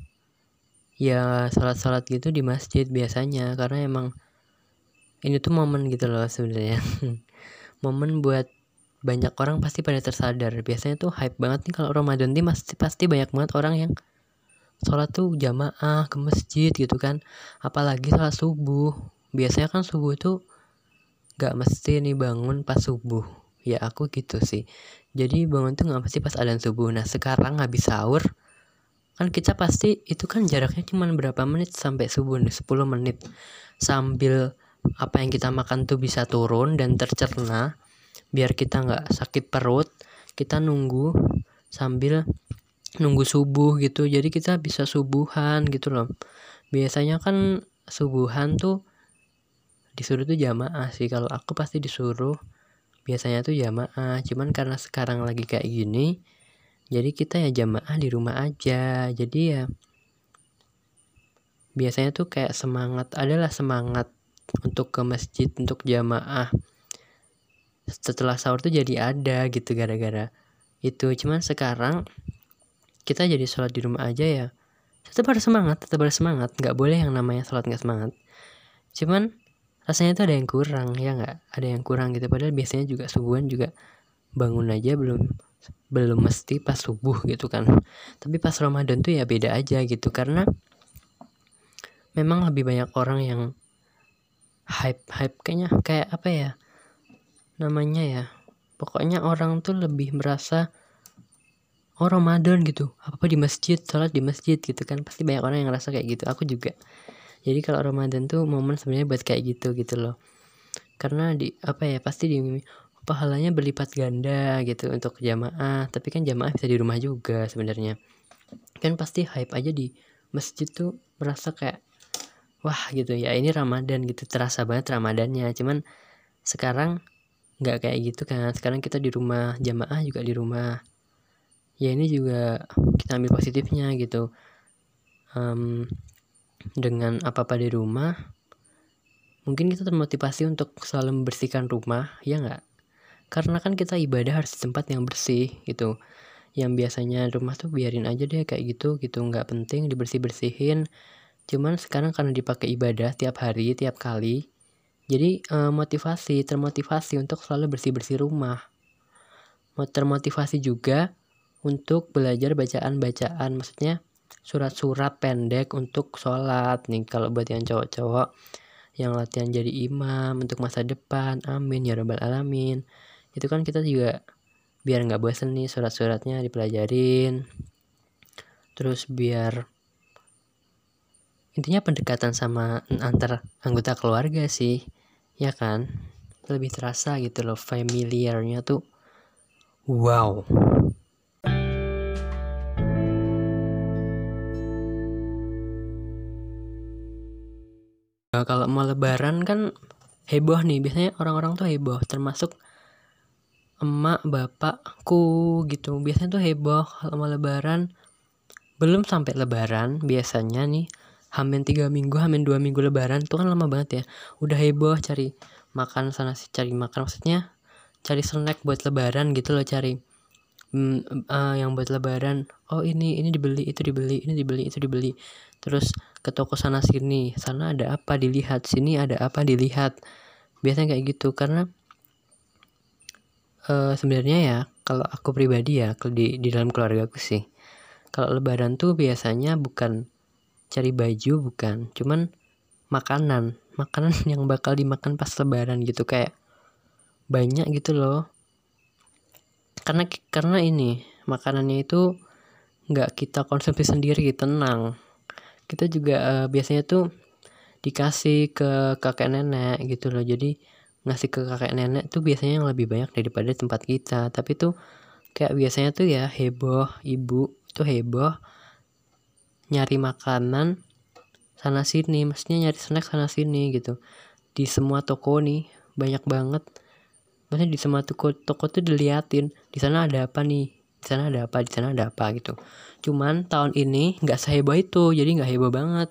ya 0.98 1.46
salat-salat 1.54 2.02
gitu 2.10 2.34
di 2.34 2.42
masjid 2.42 2.90
biasanya. 2.90 3.54
Karena 3.54 3.86
emang 3.86 4.10
ini 5.22 5.38
tuh 5.38 5.54
momen 5.54 5.86
gitu 5.86 6.10
loh 6.10 6.26
sebenarnya. 6.26 6.82
Momen 7.86 8.26
buat 8.26 8.50
banyak 9.06 9.38
orang 9.38 9.62
pasti 9.62 9.86
pada 9.86 10.02
tersadar. 10.02 10.50
Biasanya 10.66 10.98
tuh 10.98 11.14
hype 11.14 11.38
banget 11.38 11.70
nih 11.70 11.74
kalau 11.78 11.94
Ramadan 11.94 12.34
nih 12.34 12.42
pasti 12.42 12.74
pasti 12.74 13.06
banyak 13.06 13.30
banget 13.30 13.54
orang 13.54 13.74
yang 13.78 13.92
sholat 14.84 15.10
tuh 15.10 15.34
jamaah 15.34 16.06
ke 16.06 16.16
masjid 16.20 16.70
gitu 16.70 16.96
kan. 17.00 17.24
Apalagi 17.64 18.12
sholat 18.12 18.36
subuh. 18.36 18.94
Biasanya 19.34 19.72
kan 19.72 19.82
subuh 19.82 20.14
tuh 20.14 20.44
gak 21.40 21.58
mesti 21.58 21.98
nih 22.04 22.14
bangun 22.14 22.62
pas 22.62 22.78
subuh. 22.78 23.26
Ya 23.64 23.80
aku 23.80 24.12
gitu 24.12 24.38
sih. 24.44 24.68
Jadi 25.16 25.48
bangun 25.48 25.74
tuh 25.74 25.90
gak 25.90 26.04
mesti 26.04 26.20
pas 26.20 26.36
adzan 26.36 26.60
subuh. 26.60 26.92
Nah 26.92 27.08
sekarang 27.08 27.58
habis 27.58 27.88
sahur 27.88 28.22
kan 29.14 29.30
kita 29.30 29.54
pasti 29.54 30.02
itu 30.10 30.26
kan 30.26 30.42
jaraknya 30.42 30.82
cuma 30.82 31.06
berapa 31.14 31.46
menit 31.46 31.70
sampai 31.70 32.10
subuh 32.10 32.36
nih 32.38 32.52
10 32.52 32.84
menit. 32.84 33.22
Sambil 33.80 34.54
apa 35.00 35.24
yang 35.24 35.32
kita 35.32 35.48
makan 35.48 35.88
tuh 35.88 35.96
bisa 35.96 36.28
turun 36.28 36.76
dan 36.76 37.00
tercerna 37.00 37.80
biar 38.34 38.52
kita 38.52 38.84
nggak 38.84 39.04
sakit 39.16 39.48
perut 39.48 39.88
kita 40.36 40.60
nunggu 40.60 41.14
sambil 41.70 42.28
nunggu 43.00 43.24
subuh 43.26 43.78
gitu. 43.82 44.06
Jadi 44.06 44.28
kita 44.30 44.58
bisa 44.58 44.84
subuhan 44.84 45.66
gitu 45.66 45.90
loh. 45.90 46.06
Biasanya 46.70 47.22
kan 47.22 47.66
subuhan 47.86 48.58
tuh 48.58 48.82
disuruh 49.94 50.26
tuh 50.26 50.38
jamaah 50.38 50.90
sih. 50.90 51.06
Kalau 51.10 51.30
aku 51.30 51.54
pasti 51.54 51.78
disuruh. 51.78 52.36
Biasanya 53.04 53.44
tuh 53.44 53.54
jamaah. 53.54 54.20
Cuman 54.24 54.50
karena 54.54 54.80
sekarang 54.80 55.22
lagi 55.22 55.44
kayak 55.44 55.66
gini 55.66 56.22
jadi 56.92 57.10
kita 57.16 57.40
ya 57.40 57.64
jamaah 57.64 57.96
di 57.96 58.08
rumah 58.12 58.44
aja. 58.44 59.08
Jadi 59.08 59.40
ya 59.48 59.62
biasanya 61.74 62.14
tuh 62.14 62.28
kayak 62.28 62.52
semangat 62.54 63.10
adalah 63.16 63.50
semangat 63.50 64.12
untuk 64.60 64.92
ke 64.92 65.00
masjid 65.02 65.48
untuk 65.56 65.80
jamaah. 65.82 66.52
Setelah 67.88 68.36
sahur 68.36 68.60
tuh 68.60 68.72
jadi 68.72 69.12
ada 69.16 69.48
gitu 69.48 69.72
gara-gara 69.72 70.28
itu. 70.84 71.08
Cuman 71.16 71.40
sekarang 71.40 72.04
kita 73.04 73.28
jadi 73.28 73.44
sholat 73.44 73.72
di 73.72 73.80
rumah 73.84 74.08
aja 74.08 74.24
ya 74.24 74.46
tetap 75.04 75.30
harus 75.30 75.44
semangat 75.44 75.84
tetap 75.84 76.00
harus 76.00 76.16
semangat. 76.16 76.50
Nggak 76.56 76.74
boleh 76.74 76.98
yang 76.98 77.12
namanya 77.12 77.44
sholat 77.44 77.68
nggak 77.68 77.82
semangat. 77.82 78.10
Cuman 78.96 79.36
rasanya 79.84 80.16
tuh 80.16 80.24
ada 80.30 80.34
yang 80.34 80.48
kurang 80.48 80.96
ya 80.96 81.12
nggak? 81.12 81.36
Ada 81.52 81.66
yang 81.76 81.82
kurang 81.84 82.16
gitu. 82.16 82.26
Padahal 82.32 82.56
biasanya 82.56 82.84
juga 82.88 83.04
subuhan 83.06 83.44
juga 83.46 83.70
bangun 84.34 84.72
aja 84.72 84.96
belum 84.96 85.28
belum 85.92 86.18
mesti 86.24 86.58
pas 86.64 86.80
subuh 86.80 87.20
gitu 87.28 87.52
kan. 87.52 87.68
Tapi 88.18 88.36
pas 88.40 88.56
Ramadan 88.56 89.04
tuh 89.04 89.14
ya 89.14 89.28
beda 89.28 89.52
aja 89.52 89.84
gitu. 89.84 90.08
Karena 90.08 90.48
memang 92.16 92.48
lebih 92.48 92.64
banyak 92.64 92.90
orang 92.96 93.20
yang 93.22 93.40
hype 94.64 95.04
hype 95.12 95.36
kayaknya 95.44 95.68
kayak 95.84 96.08
apa 96.08 96.28
ya 96.32 96.50
namanya 97.60 98.02
ya. 98.02 98.24
Pokoknya 98.80 99.22
orang 99.22 99.62
tuh 99.62 99.78
lebih 99.78 100.16
merasa 100.16 100.74
oh 102.02 102.08
Ramadan 102.10 102.62
gitu. 102.66 102.94
Apa 103.02 103.14
apa 103.20 103.26
di 103.30 103.38
masjid 103.38 103.78
sholat 103.78 104.10
di 104.10 104.22
masjid 104.24 104.58
gitu 104.58 104.82
kan. 104.82 105.00
Pasti 105.06 105.22
banyak 105.22 105.42
orang 105.42 105.58
yang 105.62 105.68
ngerasa 105.70 105.94
kayak 105.94 106.06
gitu. 106.18 106.24
Aku 106.26 106.42
juga. 106.48 106.74
Jadi 107.44 107.60
kalau 107.60 107.84
Ramadan 107.84 108.26
tuh 108.26 108.48
momen 108.48 108.80
sebenarnya 108.80 109.06
buat 109.06 109.22
kayak 109.22 109.42
gitu 109.54 109.76
gitu 109.76 109.94
loh. 110.00 110.14
Karena 110.96 111.36
di 111.36 111.52
apa 111.62 111.84
ya 111.86 111.98
pasti 112.00 112.30
di 112.30 112.38
pahalanya 113.04 113.52
berlipat 113.52 113.94
ganda 113.94 114.64
gitu 114.66 114.90
untuk 114.90 115.20
jamaah. 115.20 115.86
Tapi 115.92 116.08
kan 116.10 116.24
jamaah 116.24 116.50
bisa 116.56 116.66
di 116.66 116.76
rumah 116.80 116.96
juga 116.98 117.46
sebenarnya. 117.46 118.00
Kan 118.80 118.98
pasti 118.98 119.28
hype 119.28 119.52
aja 119.54 119.70
di 119.70 119.92
masjid 120.34 120.66
tuh 120.66 120.98
merasa 121.20 121.54
kayak 121.54 121.78
wah 122.64 122.90
gitu. 122.90 123.14
Ya 123.14 123.36
ini 123.36 123.54
Ramadan 123.54 124.02
gitu. 124.08 124.26
Terasa 124.26 124.66
banget 124.66 124.90
Ramadannya. 124.96 125.52
Cuman 125.54 125.84
sekarang 126.42 127.04
nggak 127.62 127.86
kayak 127.86 127.98
gitu 128.02 128.22
kan. 128.26 128.50
Sekarang 128.56 128.82
kita 128.82 128.98
di 128.98 129.12
rumah 129.12 129.54
jamaah 129.62 130.00
juga 130.02 130.24
di 130.24 130.32
rumah 130.32 130.80
ya 131.80 131.90
ini 131.94 132.06
juga 132.10 132.64
kita 133.00 133.18
ambil 133.18 133.32
positifnya 133.34 133.92
gitu. 133.98 134.30
Um, 135.34 135.90
dengan 136.78 137.20
apa-apa 137.26 137.60
di 137.60 137.68
rumah 137.68 138.16
mungkin 139.44 139.68
kita 139.68 139.84
termotivasi 139.84 140.48
untuk 140.48 140.72
selalu 140.80 141.22
membersihkan 141.22 141.68
rumah 141.68 142.16
ya 142.24 142.40
nggak? 142.40 142.62
Karena 143.28 143.58
kan 143.58 143.74
kita 143.74 143.98
ibadah 143.98 144.40
harus 144.40 144.54
di 144.56 144.58
tempat 144.62 144.88
yang 144.94 145.02
bersih 145.04 145.50
gitu. 145.66 145.98
Yang 146.54 146.86
biasanya 146.86 147.28
rumah 147.34 147.58
tuh 147.58 147.68
biarin 147.68 148.06
aja 148.06 148.24
deh 148.24 148.46
kayak 148.46 148.78
gitu 148.78 148.96
gitu 149.02 149.18
nggak 149.26 149.50
penting 149.50 149.90
dibersih 149.90 150.22
bersihin 150.22 150.86
cuman 151.44 151.76
sekarang 151.76 152.12
karena 152.16 152.32
dipakai 152.32 152.72
ibadah 152.72 153.12
tiap 153.12 153.36
hari 153.44 153.76
tiap 153.76 154.00
kali 154.00 154.48
jadi 155.04 155.44
eh, 155.44 155.72
motivasi 155.72 156.40
termotivasi 156.48 157.20
untuk 157.20 157.44
selalu 157.44 157.76
bersih 157.76 157.92
bersih 157.92 158.16
rumah 158.20 158.64
termotivasi 159.74 160.62
juga 160.62 161.12
untuk 161.64 162.12
belajar 162.12 162.52
bacaan-bacaan. 162.52 163.50
Maksudnya 163.56 164.04
surat-surat 164.44 165.16
pendek 165.18 165.72
untuk 165.72 166.20
sholat. 166.20 166.86
Nih 166.92 167.08
kalau 167.08 167.32
buat 167.32 167.48
yang 167.48 167.64
cowok-cowok 167.64 168.36
yang 168.94 169.10
latihan 169.18 169.50
jadi 169.50 169.90
imam 169.90 170.38
untuk 170.38 170.62
masa 170.62 170.86
depan 170.86 171.42
amin 171.48 171.88
ya 171.88 171.98
rabbal 171.98 172.20
alamin. 172.22 172.86
Itu 173.34 173.50
kan 173.50 173.66
kita 173.66 173.82
juga 173.82 174.22
biar 174.86 175.02
nggak 175.08 175.18
bosen 175.18 175.56
nih 175.56 175.66
surat-suratnya 175.66 176.44
dipelajarin. 176.44 177.48
Terus 178.78 179.08
biar 179.10 179.66
intinya 181.54 181.80
pendekatan 181.82 182.34
sama 182.34 182.82
antar 183.02 183.42
anggota 183.64 183.98
keluarga 183.98 184.46
sih 184.46 184.86
ya 185.40 185.50
kan? 185.50 185.90
Lebih 186.44 186.70
terasa 186.70 187.16
gitu 187.18 187.40
loh 187.42 187.56
familiarnya 187.56 188.60
tuh. 188.60 188.84
Wow 189.88 190.44
Nah, 198.34 198.42
kalau 198.42 198.66
mau 198.66 198.82
lebaran 198.82 199.46
kan 199.46 199.70
heboh 200.26 200.58
nih 200.66 200.82
biasanya 200.82 201.14
orang-orang 201.22 201.54
tuh 201.54 201.70
heboh 201.70 202.02
termasuk 202.02 202.58
emak 203.78 204.26
bapakku 204.26 205.62
gitu. 205.70 206.02
Biasanya 206.02 206.34
tuh 206.34 206.42
heboh 206.42 206.82
kalau 206.82 207.14
mau 207.14 207.30
lebaran. 207.30 207.94
Belum 208.82 209.06
sampai 209.06 209.38
lebaran 209.38 210.02
biasanya 210.02 210.66
nih 210.66 210.90
hamin 211.30 211.62
tiga 211.62 211.86
minggu 211.86 212.18
hamin 212.18 212.42
dua 212.42 212.58
minggu 212.58 212.82
lebaran 212.82 213.22
tuh 213.22 213.38
kan 213.38 213.46
lama 213.46 213.70
banget 213.70 214.02
ya. 214.02 214.04
Udah 214.42 214.58
heboh 214.58 214.98
cari 214.98 215.30
makan 215.78 216.10
sana 216.10 216.34
sih 216.34 216.50
cari 216.50 216.74
makan 216.74 217.06
maksudnya 217.06 217.54
cari 218.02 218.26
snack 218.26 218.66
buat 218.66 218.82
lebaran 218.82 219.30
gitu 219.30 219.54
loh 219.54 219.62
cari 219.62 219.94
mm, 220.74 221.30
uh, 221.30 221.54
yang 221.54 221.78
buat 221.78 221.86
lebaran. 221.86 222.50
Oh 222.74 222.82
ini 222.82 223.22
ini 223.22 223.30
dibeli 223.30 223.62
itu 223.62 223.78
dibeli 223.86 224.26
ini 224.26 224.34
dibeli 224.34 224.66
itu 224.66 224.82
dibeli 224.82 225.14
terus 225.64 225.96
ke 226.20 226.28
toko 226.28 226.60
sana 226.60 226.84
sini 226.84 227.32
sana 227.40 227.72
ada 227.72 227.96
apa 227.96 228.20
dilihat 228.20 228.68
sini 228.68 229.00
ada 229.00 229.16
apa 229.16 229.48
dilihat. 229.48 229.96
Biasanya 230.60 230.92
kayak 230.92 231.16
gitu 231.16 231.32
karena 231.32 231.64
uh, 233.72 233.96
sebenarnya 233.96 234.38
ya 234.44 234.58
kalau 234.84 235.08
aku 235.08 235.32
pribadi 235.32 235.80
ya 235.80 235.96
di 236.12 236.36
di 236.36 236.48
dalam 236.52 236.68
keluarga 236.68 237.08
aku 237.08 237.16
sih 237.16 237.48
kalau 238.12 238.36
lebaran 238.36 238.76
tuh 238.76 238.92
biasanya 238.92 239.56
bukan 239.56 240.04
cari 240.68 240.92
baju 240.92 241.48
bukan 241.48 241.88
cuman 241.96 242.28
makanan. 242.92 243.56
Makanan 243.80 244.12
yang 244.36 244.44
bakal 244.44 244.76
dimakan 244.76 245.16
pas 245.16 245.32
lebaran 245.40 245.80
gitu 245.80 246.04
kayak 246.04 246.36
banyak 247.32 247.64
gitu 247.72 247.96
loh. 247.96 248.28
Karena 249.80 250.04
karena 250.28 250.60
ini 250.60 251.00
makanannya 251.24 251.88
itu 251.88 252.20
nggak 252.84 253.16
kita 253.16 253.48
konsumsi 253.48 253.80
sendiri 253.80 254.28
tenang 254.36 255.00
kita 255.64 255.88
juga 255.88 256.16
uh, 256.20 256.46
biasanya 256.50 256.84
tuh 256.84 257.12
dikasih 257.84 258.52
ke 258.56 258.96
kakek 259.00 259.28
nenek 259.28 259.84
gitu 259.84 260.08
loh. 260.08 260.24
Jadi 260.24 260.56
ngasih 261.04 261.28
ke 261.28 261.40
kakek 261.44 261.72
nenek 261.76 262.08
tuh 262.08 262.24
biasanya 262.24 262.60
yang 262.62 262.66
lebih 262.68 262.88
banyak 262.88 263.12
daripada 263.12 263.52
tempat 263.52 263.80
kita. 263.84 264.32
Tapi 264.32 264.56
tuh 264.56 264.72
kayak 265.36 265.52
biasanya 265.52 265.90
tuh 265.92 266.06
ya 266.08 266.24
heboh 266.28 266.88
ibu 267.04 267.52
tuh 267.76 267.84
heboh 267.84 268.32
nyari 269.68 269.96
makanan 270.00 270.80
sana 271.60 271.84
sini. 271.84 272.24
Maksudnya 272.24 272.68
nyari 272.68 272.78
snack 272.80 273.04
sana 273.04 273.28
sini 273.28 273.72
gitu. 273.76 274.00
Di 274.56 274.64
semua 274.64 275.04
toko 275.04 275.40
nih 275.44 275.68
banyak 275.96 276.24
banget. 276.24 276.64
Maksudnya 277.52 277.68
di 277.68 277.78
semua 277.80 278.00
toko 278.00 278.32
toko 278.32 278.72
tuh 278.72 278.80
diliatin 278.80 279.52
di 279.68 279.78
sana 279.78 280.08
ada 280.08 280.24
apa 280.24 280.40
nih 280.40 280.83
di 281.04 281.12
sana 281.12 281.28
ada 281.28 281.44
apa 281.44 281.60
di 281.60 281.68
sana 281.68 281.92
ada 281.92 282.08
apa 282.08 282.32
gitu. 282.32 282.56
Cuman 283.04 283.44
tahun 283.44 283.76
ini 283.76 284.16
nggak 284.24 284.40
seheboh 284.40 284.72
itu 284.72 285.12
jadi 285.12 285.28
nggak 285.36 285.50
heboh 285.52 285.68
banget. 285.68 286.08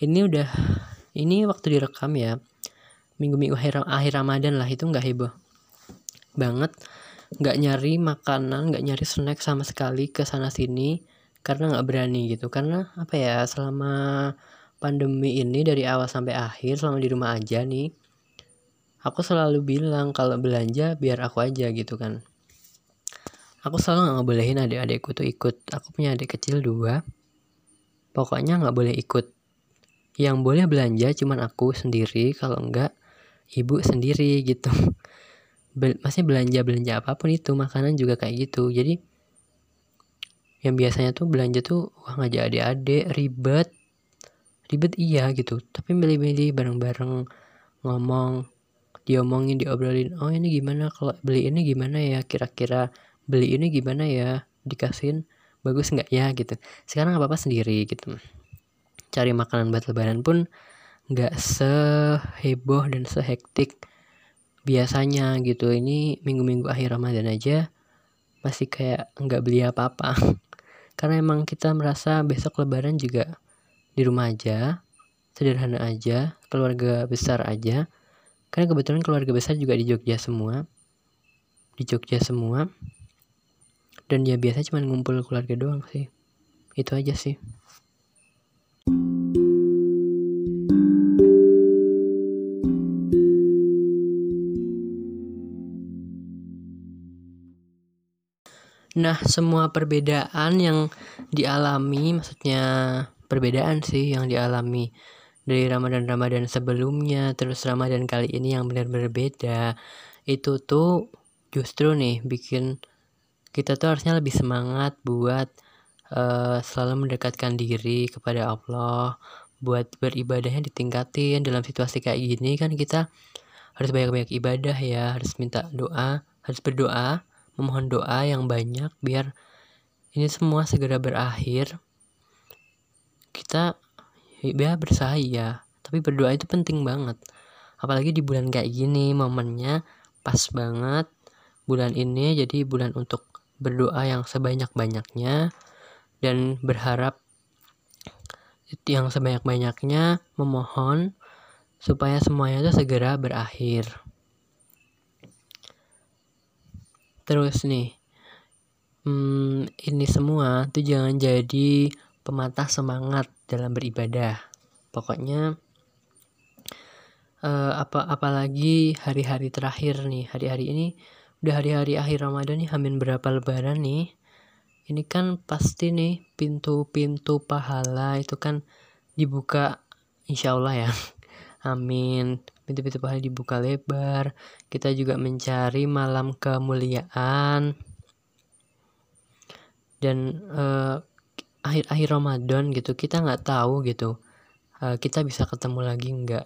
Ini 0.00 0.24
udah 0.24 0.48
ini 1.12 1.44
waktu 1.44 1.76
direkam 1.76 2.16
ya 2.16 2.40
minggu-minggu 3.20 3.52
akhir, 3.52 3.84
akhir 3.84 4.12
Ramadan 4.16 4.56
lah 4.56 4.64
itu 4.64 4.88
nggak 4.88 5.04
heboh 5.04 5.32
banget. 6.32 6.72
Nggak 7.36 7.56
nyari 7.60 7.92
makanan 8.00 8.72
nggak 8.72 8.84
nyari 8.88 9.04
snack 9.04 9.44
sama 9.44 9.68
sekali 9.68 10.08
ke 10.08 10.24
sana 10.24 10.48
sini 10.48 11.04
karena 11.44 11.76
nggak 11.76 11.84
berani 11.84 12.32
gitu. 12.32 12.48
Karena 12.48 12.88
apa 12.96 13.12
ya 13.20 13.44
selama 13.44 14.32
pandemi 14.80 15.42
ini 15.44 15.60
dari 15.60 15.84
awal 15.84 16.08
sampai 16.08 16.32
akhir 16.32 16.80
selama 16.80 16.98
di 17.02 17.08
rumah 17.12 17.36
aja 17.36 17.60
nih 17.66 17.92
aku 19.02 19.22
selalu 19.22 19.62
bilang 19.62 20.10
kalau 20.10 20.38
belanja 20.38 20.98
biar 20.98 21.18
aku 21.22 21.42
aja 21.42 21.70
gitu 21.70 21.94
kan 21.94 22.22
aku 23.68 23.76
selalu 23.76 24.00
nggak 24.04 24.16
ngebolehin 24.20 24.58
adik-adikku 24.64 25.10
tuh 25.12 25.26
ikut. 25.28 25.54
Aku 25.70 25.92
punya 25.92 26.16
adik 26.16 26.36
kecil 26.36 26.64
dua. 26.64 27.04
Pokoknya 28.16 28.56
nggak 28.56 28.74
boleh 28.74 28.94
ikut. 28.96 29.28
Yang 30.18 30.36
boleh 30.42 30.64
belanja 30.64 31.12
cuman 31.12 31.44
aku 31.44 31.76
sendiri. 31.76 32.32
Kalau 32.32 32.58
enggak 32.58 32.96
ibu 33.52 33.78
sendiri 33.84 34.40
gitu. 34.42 34.72
Bel 35.78 36.00
masih 36.02 36.24
belanja 36.24 36.64
belanja 36.64 36.92
apa 37.04 37.14
pun 37.14 37.30
itu 37.30 37.52
makanan 37.52 37.94
juga 38.00 38.16
kayak 38.16 38.48
gitu. 38.48 38.72
Jadi 38.72 38.98
yang 40.64 40.74
biasanya 40.74 41.14
tuh 41.14 41.30
belanja 41.30 41.62
tuh 41.62 41.94
wah 42.02 42.18
ngajak 42.18 42.50
adik-adik 42.50 43.04
ribet. 43.14 43.68
Ribet 44.72 44.92
iya 44.96 45.30
gitu. 45.36 45.60
Tapi 45.60 45.92
milih-milih 45.92 46.56
bareng-bareng 46.56 47.28
ngomong 47.86 48.48
diomongin 49.08 49.56
diobrolin 49.56 50.18
oh 50.20 50.28
ini 50.28 50.52
gimana? 50.52 50.90
Kalau 50.90 51.14
beli 51.20 51.46
ini 51.46 51.62
gimana 51.62 52.02
ya? 52.02 52.20
Kira-kira 52.26 52.90
beli 53.28 53.54
ini 53.54 53.68
gimana 53.68 54.08
ya 54.08 54.48
dikasihin 54.64 55.28
bagus 55.60 55.92
nggak 55.92 56.08
ya 56.08 56.32
gitu. 56.32 56.56
Sekarang 56.88 57.14
apa 57.20 57.28
apa 57.28 57.36
sendiri 57.36 57.84
gitu. 57.84 58.16
Cari 59.12 59.36
makanan 59.36 59.68
buat 59.68 59.84
lebaran 59.86 60.24
pun 60.24 60.48
nggak 61.12 61.36
seheboh 61.36 62.88
dan 62.88 63.04
sehektik 63.04 63.76
biasanya 64.64 65.36
gitu. 65.44 65.68
Ini 65.68 66.24
minggu-minggu 66.24 66.72
akhir 66.72 66.96
ramadan 66.96 67.28
aja 67.28 67.68
masih 68.40 68.66
kayak 68.66 69.12
nggak 69.20 69.44
beli 69.44 69.60
apa-apa. 69.62 70.16
Karena 70.98 71.20
emang 71.20 71.44
kita 71.44 71.70
merasa 71.76 72.24
besok 72.24 72.64
lebaran 72.64 72.96
juga 72.98 73.38
di 73.94 74.02
rumah 74.02 74.32
aja 74.32 74.82
sederhana 75.36 75.78
aja 75.84 76.34
keluarga 76.48 77.04
besar 77.04 77.44
aja. 77.44 77.86
Karena 78.48 78.66
kebetulan 78.72 79.04
keluarga 79.04 79.30
besar 79.36 79.60
juga 79.60 79.76
di 79.76 79.84
Jogja 79.84 80.16
semua 80.16 80.64
di 81.78 81.86
Jogja 81.86 82.18
semua 82.18 82.66
dan 84.08 84.24
ya 84.24 84.40
biasa 84.40 84.64
cuma 84.72 84.80
ngumpul 84.80 85.20
keluarga 85.20 85.54
doang 85.54 85.84
sih. 85.92 86.08
Itu 86.72 86.96
aja 86.96 87.12
sih. 87.12 87.36
Nah, 98.98 99.14
semua 99.22 99.70
perbedaan 99.70 100.58
yang 100.58 100.90
dialami, 101.30 102.18
maksudnya 102.18 102.62
perbedaan 103.30 103.78
sih 103.78 104.10
yang 104.10 104.26
dialami 104.26 104.90
dari 105.46 105.70
Ramadan-Ramadan 105.70 106.50
sebelumnya, 106.50 107.30
terus 107.38 107.62
Ramadan 107.62 108.10
kali 108.10 108.26
ini 108.26 108.58
yang 108.58 108.66
benar-benar 108.66 109.06
beda, 109.12 109.78
itu 110.26 110.58
tuh 110.58 111.14
justru 111.54 111.94
nih 111.94 112.26
bikin 112.26 112.82
kita 113.52 113.74
tuh 113.80 113.96
harusnya 113.96 114.16
lebih 114.16 114.32
semangat 114.32 114.94
buat 115.02 115.48
uh, 116.12 116.60
selalu 116.60 117.08
mendekatkan 117.08 117.56
diri 117.56 118.08
kepada 118.08 118.52
Allah, 118.52 119.16
buat 119.58 119.90
beribadahnya 119.98 120.62
ditingkatin 120.70 121.42
dalam 121.42 121.66
situasi 121.66 121.98
kayak 121.98 122.18
gini 122.38 122.54
kan 122.54 122.70
kita 122.74 123.10
harus 123.74 123.90
banyak-banyak 123.94 124.30
ibadah 124.34 124.76
ya, 124.78 125.14
harus 125.14 125.38
minta 125.38 125.66
doa, 125.70 126.22
harus 126.42 126.60
berdoa 126.62 127.22
memohon 127.58 127.90
doa 127.90 128.22
yang 128.22 128.46
banyak 128.46 128.94
biar 129.02 129.34
ini 130.14 130.30
semua 130.30 130.64
segera 130.64 130.96
berakhir. 130.96 131.76
Kita 133.34 133.76
ya 134.40 134.72
bersaya, 134.78 135.62
tapi 135.82 135.98
berdoa 136.00 136.32
itu 136.32 136.46
penting 136.46 136.86
banget. 136.86 137.18
Apalagi 137.78 138.10
di 138.10 138.22
bulan 138.24 138.50
kayak 138.50 138.70
gini, 138.70 139.12
momennya 139.12 139.86
pas 140.26 140.38
banget. 140.50 141.06
Bulan 141.68 141.92
ini 141.92 142.34
jadi 142.34 142.64
bulan 142.64 142.96
untuk 142.96 143.27
berdoa 143.58 144.02
yang 144.06 144.22
sebanyak-banyaknya 144.22 145.50
dan 146.22 146.58
berharap 146.62 147.18
yang 148.84 149.08
sebanyak-banyaknya 149.08 150.20
memohon 150.36 151.16
supaya 151.78 152.18
semuanya 152.18 152.68
itu 152.68 152.72
segera 152.82 153.14
berakhir. 153.16 153.86
Terus 157.24 157.64
nih, 157.64 157.92
hmm, 159.04 159.68
ini 159.88 160.06
semua 160.08 160.66
tuh 160.68 160.84
jangan 160.84 161.16
jadi 161.16 161.92
pematah 162.24 162.68
semangat 162.68 163.28
dalam 163.48 163.72
beribadah. 163.72 164.36
Pokoknya 164.92 165.56
uh, 167.44 167.72
apa 167.78 168.04
apalagi 168.04 168.96
hari-hari 169.00 169.48
terakhir 169.48 170.04
nih, 170.04 170.28
hari-hari 170.28 170.72
ini 170.72 170.86
udah 171.44 171.54
hari-hari 171.58 171.94
akhir 171.98 172.24
Ramadan 172.24 172.62
nih, 172.62 172.70
hamin 172.70 172.98
berapa 172.98 173.26
lebaran 173.30 173.82
nih. 173.82 174.12
Ini 174.88 175.02
kan 175.04 175.38
pasti 175.44 175.92
nih 175.92 176.24
pintu-pintu 176.34 177.44
pahala 177.44 178.16
itu 178.16 178.40
kan 178.40 178.64
dibuka 179.14 179.84
insya 180.30 180.56
Allah 180.56 180.88
ya. 180.88 180.90
Amin 181.72 182.40
pintu-pintu 182.68 183.00
pahala 183.00 183.24
dibuka 183.24 183.56
lebar 183.56 184.36
kita 184.68 184.92
juga 184.92 185.16
mencari 185.16 185.88
malam 185.88 186.36
kemuliaan 186.36 187.72
dan 190.04 190.18
uh, 190.52 191.00
akhir-akhir 191.64 192.08
Ramadan 192.12 192.68
gitu 192.76 192.92
kita 192.92 193.24
nggak 193.24 193.48
tahu 193.48 193.80
gitu 193.88 194.20
uh, 194.84 195.00
kita 195.00 195.24
bisa 195.24 195.48
ketemu 195.48 195.80
lagi 195.80 196.12
nggak 196.12 196.44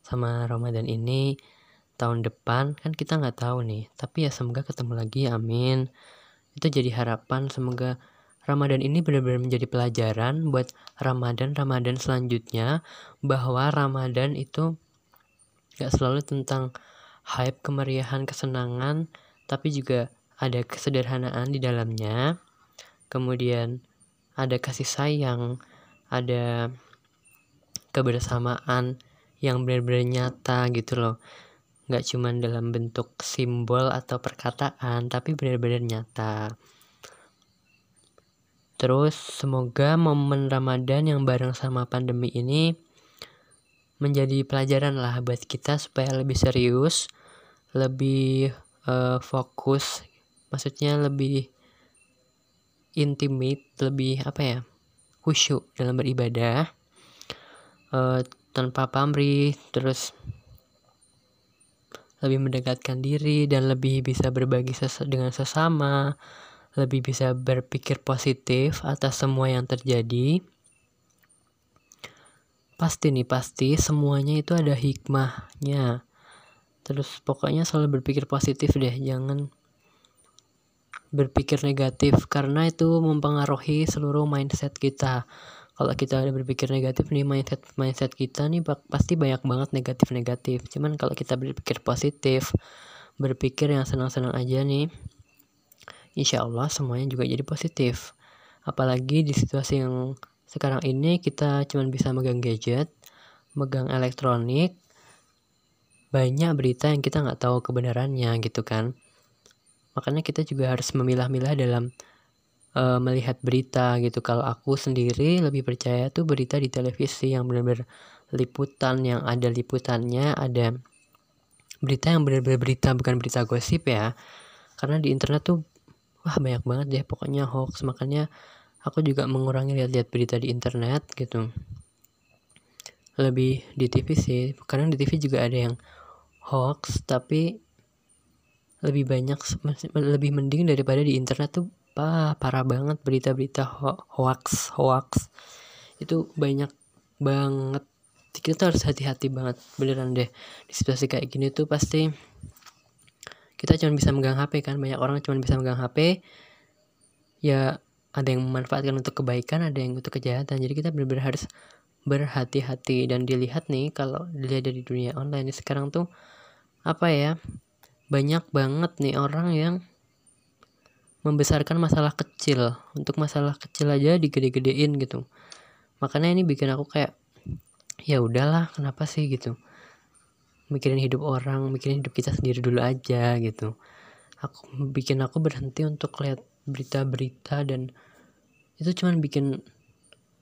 sama 0.00 0.48
Ramadan 0.48 0.88
ini 0.88 1.36
tahun 2.02 2.26
depan 2.26 2.74
kan 2.74 2.90
kita 2.90 3.22
nggak 3.22 3.38
tahu 3.38 3.62
nih. 3.62 3.86
Tapi 3.94 4.26
ya 4.26 4.30
semoga 4.34 4.66
ketemu 4.66 4.98
lagi 4.98 5.30
amin. 5.30 5.86
Itu 6.58 6.66
jadi 6.66 6.90
harapan 6.90 7.46
semoga 7.46 8.02
Ramadan 8.42 8.82
ini 8.82 9.06
benar-benar 9.06 9.38
menjadi 9.38 9.70
pelajaran 9.70 10.50
buat 10.50 10.74
Ramadan-Ramadan 10.98 11.94
selanjutnya 11.94 12.82
bahwa 13.22 13.70
Ramadan 13.70 14.34
itu 14.34 14.74
gak 15.78 15.94
selalu 15.94 16.26
tentang 16.26 16.74
hype 17.22 17.62
kemeriahan 17.62 18.26
kesenangan 18.26 19.06
tapi 19.46 19.70
juga 19.70 20.10
ada 20.42 20.58
kesederhanaan 20.66 21.54
di 21.54 21.62
dalamnya. 21.62 22.42
Kemudian 23.06 23.78
ada 24.34 24.58
kasih 24.58 24.90
sayang 24.90 25.62
ada 26.10 26.74
kebersamaan 27.94 28.98
yang 29.38 29.62
benar-benar 29.62 30.02
nyata 30.02 30.66
gitu 30.74 30.98
loh 30.98 31.16
nggak 31.90 32.04
cuma 32.06 32.30
dalam 32.36 32.70
bentuk 32.70 33.18
simbol 33.22 33.90
atau 33.90 34.22
perkataan 34.22 35.10
tapi 35.10 35.34
benar-benar 35.34 35.82
nyata. 35.82 36.54
Terus 38.78 39.14
semoga 39.14 39.94
momen 39.94 40.50
Ramadan 40.50 41.06
yang 41.06 41.22
bareng 41.22 41.54
sama 41.54 41.86
pandemi 41.86 42.30
ini 42.34 42.74
menjadi 44.02 44.42
pelajaran 44.42 44.98
lah 44.98 45.22
buat 45.22 45.38
kita 45.46 45.78
supaya 45.78 46.10
lebih 46.18 46.34
serius, 46.34 47.06
lebih 47.70 48.50
uh, 48.90 49.22
fokus, 49.22 50.02
maksudnya 50.50 50.98
lebih 50.98 51.46
intimate, 52.98 53.62
lebih 53.78 54.26
apa 54.26 54.42
ya, 54.42 54.58
khusyuk 55.22 55.70
dalam 55.78 55.94
beribadah, 55.94 56.66
uh, 57.94 58.20
tanpa 58.50 58.90
pamrih, 58.90 59.54
terus 59.70 60.10
lebih 62.22 62.38
mendekatkan 62.48 63.02
diri 63.02 63.50
dan 63.50 63.66
lebih 63.66 64.06
bisa 64.06 64.30
berbagi 64.30 64.72
ses 64.72 65.02
dengan 65.04 65.34
sesama, 65.34 66.14
lebih 66.78 67.02
bisa 67.02 67.34
berpikir 67.34 68.00
positif 68.00 68.86
atas 68.86 69.20
semua 69.20 69.50
yang 69.50 69.66
terjadi. 69.66 70.40
Pasti 72.78 73.10
nih 73.12 73.26
pasti 73.26 73.74
semuanya 73.76 74.40
itu 74.40 74.54
ada 74.54 74.72
hikmahnya. 74.72 76.06
Terus 76.82 77.22
pokoknya 77.22 77.62
selalu 77.62 78.00
berpikir 78.00 78.26
positif 78.26 78.74
deh 78.74 78.96
jangan 78.96 79.50
berpikir 81.12 81.60
negatif 81.60 82.24
karena 82.24 82.72
itu 82.72 82.88
mempengaruhi 83.04 83.84
seluruh 83.84 84.24
mindset 84.24 84.72
kita 84.80 85.28
kalau 85.82 85.98
kita 85.98 86.22
ada 86.22 86.30
berpikir 86.30 86.70
negatif 86.70 87.10
nih 87.10 87.26
mindset 87.26 87.58
mindset 87.74 88.14
kita 88.14 88.46
nih 88.46 88.62
pasti 88.86 89.18
banyak 89.18 89.42
banget 89.42 89.68
negatif 89.74 90.14
negatif 90.14 90.62
cuman 90.70 90.94
kalau 90.94 91.18
kita 91.18 91.34
berpikir 91.34 91.82
positif 91.82 92.54
berpikir 93.18 93.74
yang 93.74 93.82
senang-senang 93.82 94.30
aja 94.38 94.62
nih 94.62 94.86
insya 96.14 96.46
Allah 96.46 96.70
semuanya 96.70 97.10
juga 97.10 97.26
jadi 97.26 97.42
positif 97.42 98.14
apalagi 98.62 99.26
di 99.26 99.34
situasi 99.34 99.82
yang 99.82 100.14
sekarang 100.52 100.84
ini 100.84 101.16
kita 101.16 101.64
cuma 101.64 101.88
bisa 101.88 102.12
megang 102.12 102.44
gadget, 102.44 102.92
megang 103.56 103.88
elektronik, 103.88 104.76
banyak 106.12 106.52
berita 106.52 106.92
yang 106.92 107.00
kita 107.00 107.24
nggak 107.24 107.40
tahu 107.40 107.64
kebenarannya 107.64 108.36
gitu 108.44 108.60
kan. 108.60 108.92
Makanya 109.96 110.20
kita 110.20 110.44
juga 110.44 110.68
harus 110.68 110.92
memilah-milah 110.92 111.56
dalam 111.56 111.88
uh, 112.76 112.98
melihat 113.02 113.38
berita 113.40 113.96
gitu. 114.02 114.20
Kalau 114.20 114.44
aku 114.44 114.76
sendiri 114.76 115.40
lebih 115.42 115.64
percaya 115.64 116.08
tuh 116.08 116.28
berita 116.28 116.60
di 116.60 116.68
televisi 116.68 117.32
yang 117.32 117.48
benar-benar 117.48 117.84
liputan 118.32 119.04
yang 119.04 119.20
ada 119.24 119.48
liputannya, 119.52 120.32
ada 120.32 120.76
berita 121.82 122.14
yang 122.14 122.24
benar-benar 122.24 122.60
berita 122.60 122.88
bukan 122.96 123.20
berita 123.20 123.44
gosip 123.44 123.88
ya. 123.88 124.16
Karena 124.80 124.98
di 124.98 125.12
internet 125.12 125.42
tuh 125.46 125.62
wah 126.22 126.38
banyak 126.38 126.62
banget 126.62 126.86
deh 126.88 127.04
pokoknya 127.04 127.50
hoax 127.50 127.82
makanya 127.82 128.30
aku 128.86 129.02
juga 129.02 129.26
mengurangi 129.26 129.74
lihat-lihat 129.74 130.08
berita 130.10 130.38
di 130.38 130.50
internet 130.50 131.02
gitu 131.18 131.50
lebih 133.18 133.60
di 133.76 133.86
TV 133.92 134.08
sih 134.16 134.42
kadang 134.64 134.88
di 134.88 134.96
TV 134.96 135.18
juga 135.20 135.44
ada 135.44 135.68
yang 135.68 135.74
hoax 136.48 137.04
tapi 137.04 137.58
lebih 138.82 139.04
banyak 139.06 139.38
lebih 139.94 140.30
mending 140.34 140.66
daripada 140.66 141.02
di 141.04 141.14
internet 141.14 141.62
tuh 141.62 141.66
pa, 141.92 142.34
parah 142.40 142.64
banget 142.64 142.98
berita-berita 143.04 143.62
ho 143.64 144.04
hoax 144.18 144.72
hoax. 144.76 145.28
Itu 146.00 146.32
banyak 146.34 146.72
banget. 147.20 147.84
Kita 148.32 148.72
harus 148.72 148.82
hati-hati 148.82 149.28
banget 149.28 149.60
beneran 149.76 150.16
deh. 150.16 150.28
Di 150.66 150.74
situasi 150.74 151.06
kayak 151.06 151.28
gini 151.28 151.52
tuh 151.52 151.68
pasti 151.68 152.08
kita 153.60 153.78
cuma 153.78 153.94
bisa 153.94 154.10
megang 154.10 154.40
HP 154.40 154.64
kan. 154.64 154.80
Banyak 154.80 154.98
orang 154.98 155.22
cuma 155.22 155.38
bisa 155.38 155.54
megang 155.54 155.78
HP 155.78 156.24
ya 157.44 157.78
ada 158.12 158.28
yang 158.28 158.44
memanfaatkan 158.44 158.92
untuk 158.92 159.22
kebaikan 159.22 159.62
ada 159.62 159.78
yang 159.78 159.94
untuk 159.94 160.16
kejahatan. 160.16 160.58
Jadi 160.58 160.72
kita 160.72 160.88
benar-benar 160.90 161.32
harus 161.32 161.46
berhati-hati. 162.08 163.06
Dan 163.06 163.28
dilihat 163.28 163.70
nih 163.70 163.94
kalau 163.94 164.26
dilihat 164.32 164.66
dari 164.66 164.82
dunia 164.82 165.14
online 165.14 165.54
sekarang 165.54 165.94
tuh 165.94 166.10
apa 166.82 167.14
ya 167.14 167.32
banyak 168.10 168.42
banget 168.50 168.92
nih 168.98 169.14
orang 169.14 169.48
yang 169.54 169.74
membesarkan 171.22 171.78
masalah 171.78 172.12
kecil. 172.14 172.74
Untuk 172.98 173.16
masalah 173.18 173.54
kecil 173.58 173.90
aja 173.90 174.18
digede-gedein 174.18 174.98
gitu. 174.98 175.26
Makanya 176.02 176.34
ini 176.34 176.42
bikin 176.42 176.70
aku 176.74 176.84
kayak 176.86 177.14
ya 178.02 178.18
udahlah 178.18 178.70
kenapa 178.74 179.06
sih? 179.06 179.30
gitu. 179.30 179.54
Mikirin 180.70 180.98
hidup 180.98 181.22
orang 181.22 181.70
mikirin 181.70 182.02
hidup 182.02 182.10
kita 182.10 182.34
sendiri 182.34 182.58
dulu 182.58 182.82
aja 182.82 183.38
gitu. 183.38 183.78
Aku 184.42 184.90
bikin 184.90 185.22
aku 185.22 185.38
berhenti 185.38 185.86
untuk 185.86 186.10
lihat 186.18 186.42
berita-berita 186.66 187.62
dan 187.62 187.94
itu 188.82 188.90
cuman 188.90 189.22
bikin 189.22 189.62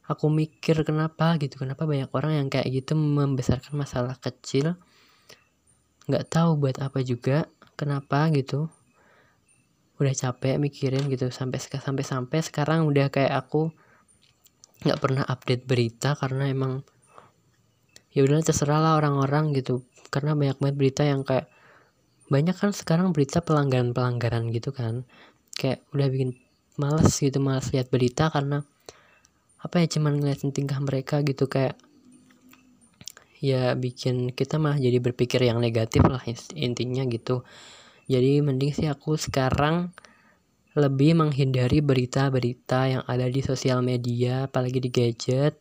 aku 0.09 0.33
mikir 0.33 0.81
kenapa 0.81 1.37
gitu 1.37 1.61
kenapa 1.61 1.85
banyak 1.85 2.09
orang 2.11 2.33
yang 2.41 2.49
kayak 2.49 2.73
gitu 2.73 2.97
membesarkan 2.97 3.77
masalah 3.77 4.17
kecil. 4.17 4.81
Nggak 6.09 6.33
tahu 6.33 6.57
buat 6.57 6.81
apa 6.81 7.05
juga 7.05 7.45
kenapa 7.77 8.33
gitu 8.33 8.73
udah 10.01 10.15
capek 10.17 10.57
mikirin 10.57 11.13
gitu 11.13 11.29
sampai 11.29 11.61
sampai 11.61 12.01
sampai 12.01 12.41
sekarang 12.41 12.89
udah 12.89 13.13
kayak 13.13 13.37
aku 13.37 13.69
nggak 14.81 14.97
pernah 14.97 15.25
update 15.29 15.69
berita 15.69 16.17
karena 16.17 16.49
emang 16.49 16.81
ya 18.17 18.25
udah 18.25 18.41
terserah 18.41 18.81
lah 18.81 18.93
orang-orang 18.97 19.53
gitu. 19.53 19.85
Karena 20.09 20.33
banyak 20.35 20.59
banget 20.59 20.77
berita 20.81 21.03
yang 21.05 21.23
kayak 21.23 21.47
banyak 22.33 22.57
kan 22.57 22.73
sekarang 22.73 23.13
berita 23.13 23.45
pelanggaran-pelanggaran 23.45 24.49
gitu 24.51 24.73
kan. 24.73 25.05
Kayak 25.55 25.85
udah 25.93 26.09
bikin 26.09 26.31
males 26.81 27.13
gitu 27.21 27.37
males 27.39 27.69
lihat 27.71 27.93
berita 27.93 28.33
karena 28.33 28.65
apa 29.61 29.85
ya 29.85 29.87
cuman 30.01 30.17
ngeliatin 30.17 30.51
tingkah 30.57 30.81
mereka 30.81 31.21
gitu. 31.21 31.45
Kayak 31.47 31.77
ya 33.41 33.77
bikin 33.77 34.33
kita 34.33 34.57
mah 34.57 34.81
jadi 34.81 34.97
berpikir 34.97 35.45
yang 35.45 35.61
negatif 35.61 36.05
lah 36.05 36.21
intinya 36.57 37.05
gitu 37.09 37.45
jadi 38.11 38.43
mending 38.43 38.75
sih 38.75 38.91
aku 38.91 39.15
sekarang 39.15 39.95
lebih 40.75 41.15
menghindari 41.15 41.79
berita-berita 41.79 42.91
yang 42.99 43.03
ada 43.07 43.31
di 43.31 43.39
sosial 43.39 43.87
media, 43.87 44.51
apalagi 44.51 44.83
di 44.83 44.91
gadget. 44.91 45.55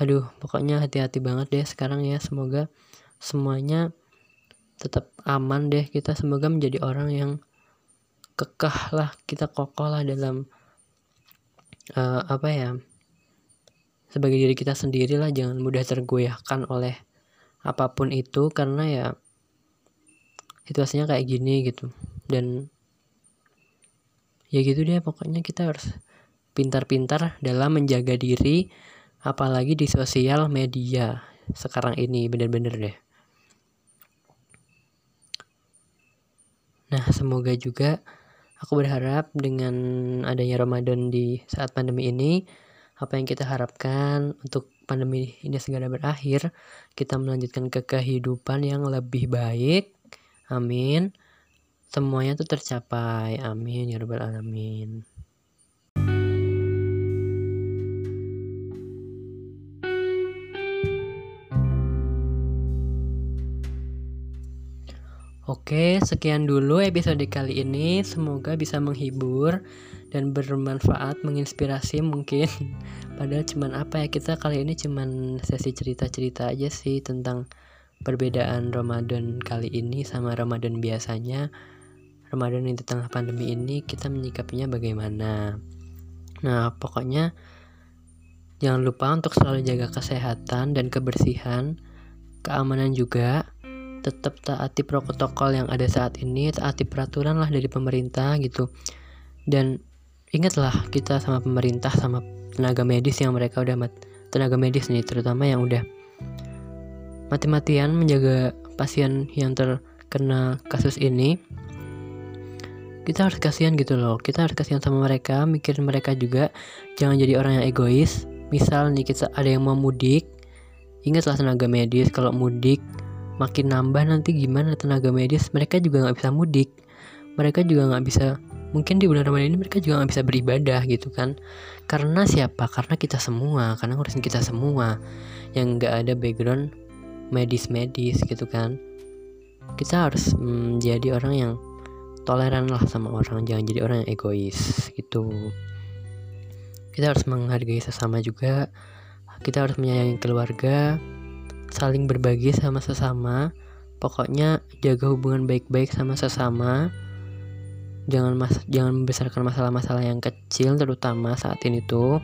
Aduh, 0.00 0.24
pokoknya 0.40 0.80
hati-hati 0.80 1.20
banget 1.20 1.52
deh 1.52 1.66
sekarang 1.68 2.08
ya. 2.08 2.16
Semoga 2.20 2.72
semuanya 3.20 3.92
tetap 4.80 5.12
aman 5.28 5.68
deh. 5.68 5.84
Kita 5.88 6.16
semoga 6.16 6.48
menjadi 6.48 6.80
orang 6.80 7.08
yang 7.12 7.30
kekeh 8.40 8.96
lah, 8.96 9.12
kita 9.28 9.44
kokoh 9.48 9.92
lah 9.92 10.00
dalam 10.08 10.48
uh, 11.96 12.22
apa 12.32 12.48
ya? 12.48 12.70
Sebagai 14.08 14.40
diri 14.40 14.56
kita 14.56 14.72
sendiri 14.72 15.20
lah, 15.20 15.28
jangan 15.28 15.60
mudah 15.60 15.84
tergoyahkan 15.84 16.64
oleh 16.72 16.96
apa 17.60 17.92
pun 17.92 18.08
itu 18.08 18.48
karena 18.48 18.84
ya 18.88 19.06
situasinya 20.68 21.08
kayak 21.08 21.24
gini 21.24 21.64
gitu. 21.64 21.88
Dan 22.28 22.68
ya 24.48 24.64
gitu 24.64 24.80
deh 24.84 25.00
pokoknya 25.04 25.44
kita 25.44 25.68
harus 25.68 25.92
pintar-pintar 26.56 27.36
dalam 27.44 27.76
menjaga 27.76 28.16
diri 28.16 28.72
apalagi 29.22 29.76
di 29.76 29.84
sosial 29.84 30.48
media 30.48 31.20
sekarang 31.52 31.94
ini 32.00 32.26
bener-bener 32.32 32.74
deh 32.74 32.96
nah 36.88 37.04
semoga 37.12 37.52
juga 37.52 38.00
aku 38.64 38.80
berharap 38.80 39.28
dengan 39.36 39.76
adanya 40.24 40.64
Ramadan 40.64 41.12
di 41.12 41.44
saat 41.44 41.76
pandemi 41.76 42.08
ini 42.08 42.48
apa 42.98 43.20
yang 43.20 43.28
kita 43.28 43.44
harapkan 43.44 44.32
untuk 44.40 44.72
pandemi 44.88 45.36
ini 45.44 45.60
segera 45.60 45.92
berakhir 45.92 46.50
kita 46.96 47.20
melanjutkan 47.20 47.68
ke 47.68 47.84
kehidupan 47.84 48.64
yang 48.64 48.88
lebih 48.88 49.28
baik 49.28 49.97
amin 50.48 51.12
semuanya 51.88 52.36
tuh 52.40 52.48
tercapai 52.48 53.40
amin 53.40 53.92
ya 53.92 54.00
rabbal 54.00 54.24
alamin 54.24 55.04
Oke, 65.48 65.96
sekian 66.04 66.44
dulu 66.44 66.76
episode 66.84 67.24
kali 67.24 67.64
ini. 67.64 68.04
Semoga 68.04 68.52
bisa 68.52 68.84
menghibur 68.84 69.64
dan 70.12 70.36
bermanfaat, 70.36 71.24
menginspirasi 71.24 72.04
mungkin. 72.04 72.44
Padahal 73.16 73.48
cuman 73.48 73.72
apa 73.72 74.04
ya 74.04 74.12
kita 74.12 74.36
kali 74.36 74.60
ini 74.60 74.76
cuman 74.76 75.40
sesi 75.40 75.72
cerita-cerita 75.72 76.52
aja 76.52 76.68
sih 76.68 77.00
tentang 77.00 77.48
perbedaan 78.02 78.70
Ramadan 78.70 79.38
kali 79.42 79.68
ini 79.70 80.06
sama 80.06 80.34
Ramadan 80.34 80.78
biasanya. 80.78 81.50
Ramadan 82.28 82.68
di 82.68 82.84
tengah 82.84 83.08
pandemi 83.08 83.56
ini 83.56 83.80
kita 83.80 84.12
menyikapinya 84.12 84.68
bagaimana. 84.68 85.56
Nah, 86.44 86.70
pokoknya 86.76 87.32
jangan 88.60 88.84
lupa 88.84 89.10
untuk 89.16 89.32
selalu 89.32 89.64
jaga 89.64 89.88
kesehatan 89.88 90.76
dan 90.76 90.92
kebersihan, 90.92 91.80
keamanan 92.44 92.92
juga. 92.92 93.48
Tetap 93.98 94.40
taati 94.44 94.86
protokol 94.86 95.58
yang 95.58 95.68
ada 95.68 95.84
saat 95.88 96.20
ini, 96.22 96.52
taati 96.54 96.86
peraturan 96.86 97.40
lah 97.40 97.50
dari 97.50 97.66
pemerintah 97.66 98.36
gitu. 98.38 98.70
Dan 99.48 99.80
ingatlah 100.30 100.72
kita 100.92 101.18
sama 101.18 101.40
pemerintah 101.40 101.90
sama 101.96 102.20
tenaga 102.52 102.84
medis 102.84 103.16
yang 103.22 103.32
mereka 103.32 103.64
udah 103.64 103.88
tenaga 104.28 104.60
medis 104.60 104.92
nih 104.92 105.00
terutama 105.00 105.48
yang 105.48 105.64
udah 105.64 105.80
mati-matian 107.28 107.92
menjaga 107.92 108.52
pasien 108.76 109.28
yang 109.36 109.52
terkena 109.52 110.60
kasus 110.68 110.96
ini. 111.00 111.40
Kita 113.08 113.24
harus 113.24 113.40
kasihan 113.40 113.72
gitu 113.76 113.96
loh. 113.96 114.20
Kita 114.20 114.44
harus 114.44 114.52
kasihan 114.52 114.84
sama 114.84 115.08
mereka 115.08 115.48
mikirin 115.48 115.88
mereka 115.88 116.12
juga. 116.12 116.52
Jangan 117.00 117.16
jadi 117.16 117.40
orang 117.40 117.60
yang 117.60 117.64
egois. 117.64 118.28
Misal 118.52 118.92
nih 118.92 119.08
kita 119.08 119.32
ada 119.32 119.48
yang 119.48 119.64
mau 119.64 119.72
mudik. 119.72 120.28
Ingatlah 121.08 121.40
tenaga 121.40 121.64
medis 121.64 122.12
kalau 122.12 122.36
mudik 122.36 122.84
makin 123.38 123.70
nambah 123.70 124.02
nanti 124.04 124.34
gimana 124.34 124.74
tenaga 124.74 125.08
medis? 125.14 125.54
Mereka 125.54 125.80
juga 125.80 126.04
nggak 126.04 126.20
bisa 126.20 126.30
mudik. 126.34 126.68
Mereka 127.38 127.64
juga 127.64 127.88
nggak 127.88 128.04
bisa 128.04 128.26
mungkin 128.76 129.00
di 129.00 129.08
bulan 129.08 129.24
Ramadan 129.24 129.56
ini 129.56 129.58
mereka 129.64 129.80
juga 129.80 130.04
nggak 130.04 130.10
bisa 130.12 130.22
beribadah 130.26 130.80
gitu 130.84 131.08
kan. 131.08 131.38
Karena 131.88 132.28
siapa? 132.28 132.68
Karena 132.68 132.98
kita 132.98 133.16
semua 133.16 133.78
karena 133.80 133.96
ngurusin 133.96 134.20
kita 134.20 134.44
semua. 134.44 135.00
Yang 135.56 135.80
nggak 135.80 135.92
ada 136.04 136.12
background 136.12 136.87
medis-medis 137.30 138.20
gitu 138.24 138.44
kan. 138.48 138.76
Kita 139.76 140.08
harus 140.08 140.32
menjadi 140.36 141.20
orang 141.20 141.34
yang 141.34 141.52
toleran 142.28 142.68
lah 142.68 142.84
sama 142.84 143.08
orang 143.08 143.48
jangan 143.48 143.64
jadi 143.64 143.80
orang 143.88 143.96
yang 144.04 144.10
egois 144.12 144.92
gitu. 144.92 145.32
Kita 146.92 147.14
harus 147.14 147.24
menghargai 147.24 147.80
sesama 147.80 148.20
juga. 148.20 148.68
Kita 149.40 149.64
harus 149.64 149.80
menyayangi 149.80 150.18
keluarga 150.20 150.98
saling 151.72 152.04
berbagi 152.04 152.52
sama 152.52 152.84
sesama. 152.84 153.56
Pokoknya 153.98 154.60
jaga 154.84 155.08
hubungan 155.08 155.48
baik-baik 155.48 155.88
sama 155.88 156.20
sesama. 156.20 156.92
Jangan 158.08 158.36
mas 158.36 158.60
jangan 158.68 159.04
membesarkan 159.04 159.48
masalah-masalah 159.48 160.04
yang 160.04 160.20
kecil 160.20 160.76
terutama 160.76 161.32
saat 161.32 161.60
ini 161.64 161.80
tuh. 161.84 162.20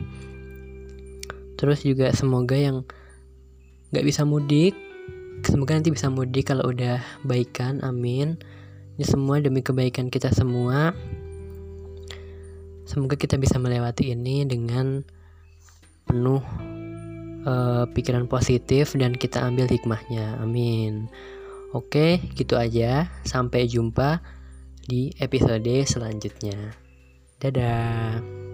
Terus 1.55 1.81
juga 1.81 2.13
semoga 2.13 2.53
yang 2.53 2.85
nggak 3.89 4.05
bisa 4.05 4.21
mudik 4.27 4.84
semoga 5.43 5.75
nanti 5.75 5.91
bisa 5.91 6.07
mudik 6.07 6.53
kalau 6.53 6.71
udah 6.71 7.03
baikan 7.27 7.83
amin 7.83 8.39
ini 8.95 9.03
semua 9.03 9.43
demi 9.43 9.59
kebaikan 9.59 10.07
kita 10.07 10.31
semua. 10.31 10.95
Semoga 12.87 13.19
kita 13.19 13.35
bisa 13.35 13.59
melewati 13.59 14.15
ini 14.15 14.47
dengan 14.47 15.03
penuh 16.07 16.39
uh, 17.43 17.83
pikiran 17.91 18.31
positif 18.31 18.95
dan 18.95 19.11
kita 19.11 19.43
ambil 19.43 19.67
hikmahnya. 19.67 20.39
Amin. 20.39 21.11
Oke, 21.75 22.23
gitu 22.39 22.55
aja. 22.55 23.11
Sampai 23.27 23.67
jumpa 23.67 24.23
di 24.87 25.11
episode 25.19 25.83
selanjutnya. 25.83 26.71
Dadah. 27.43 28.44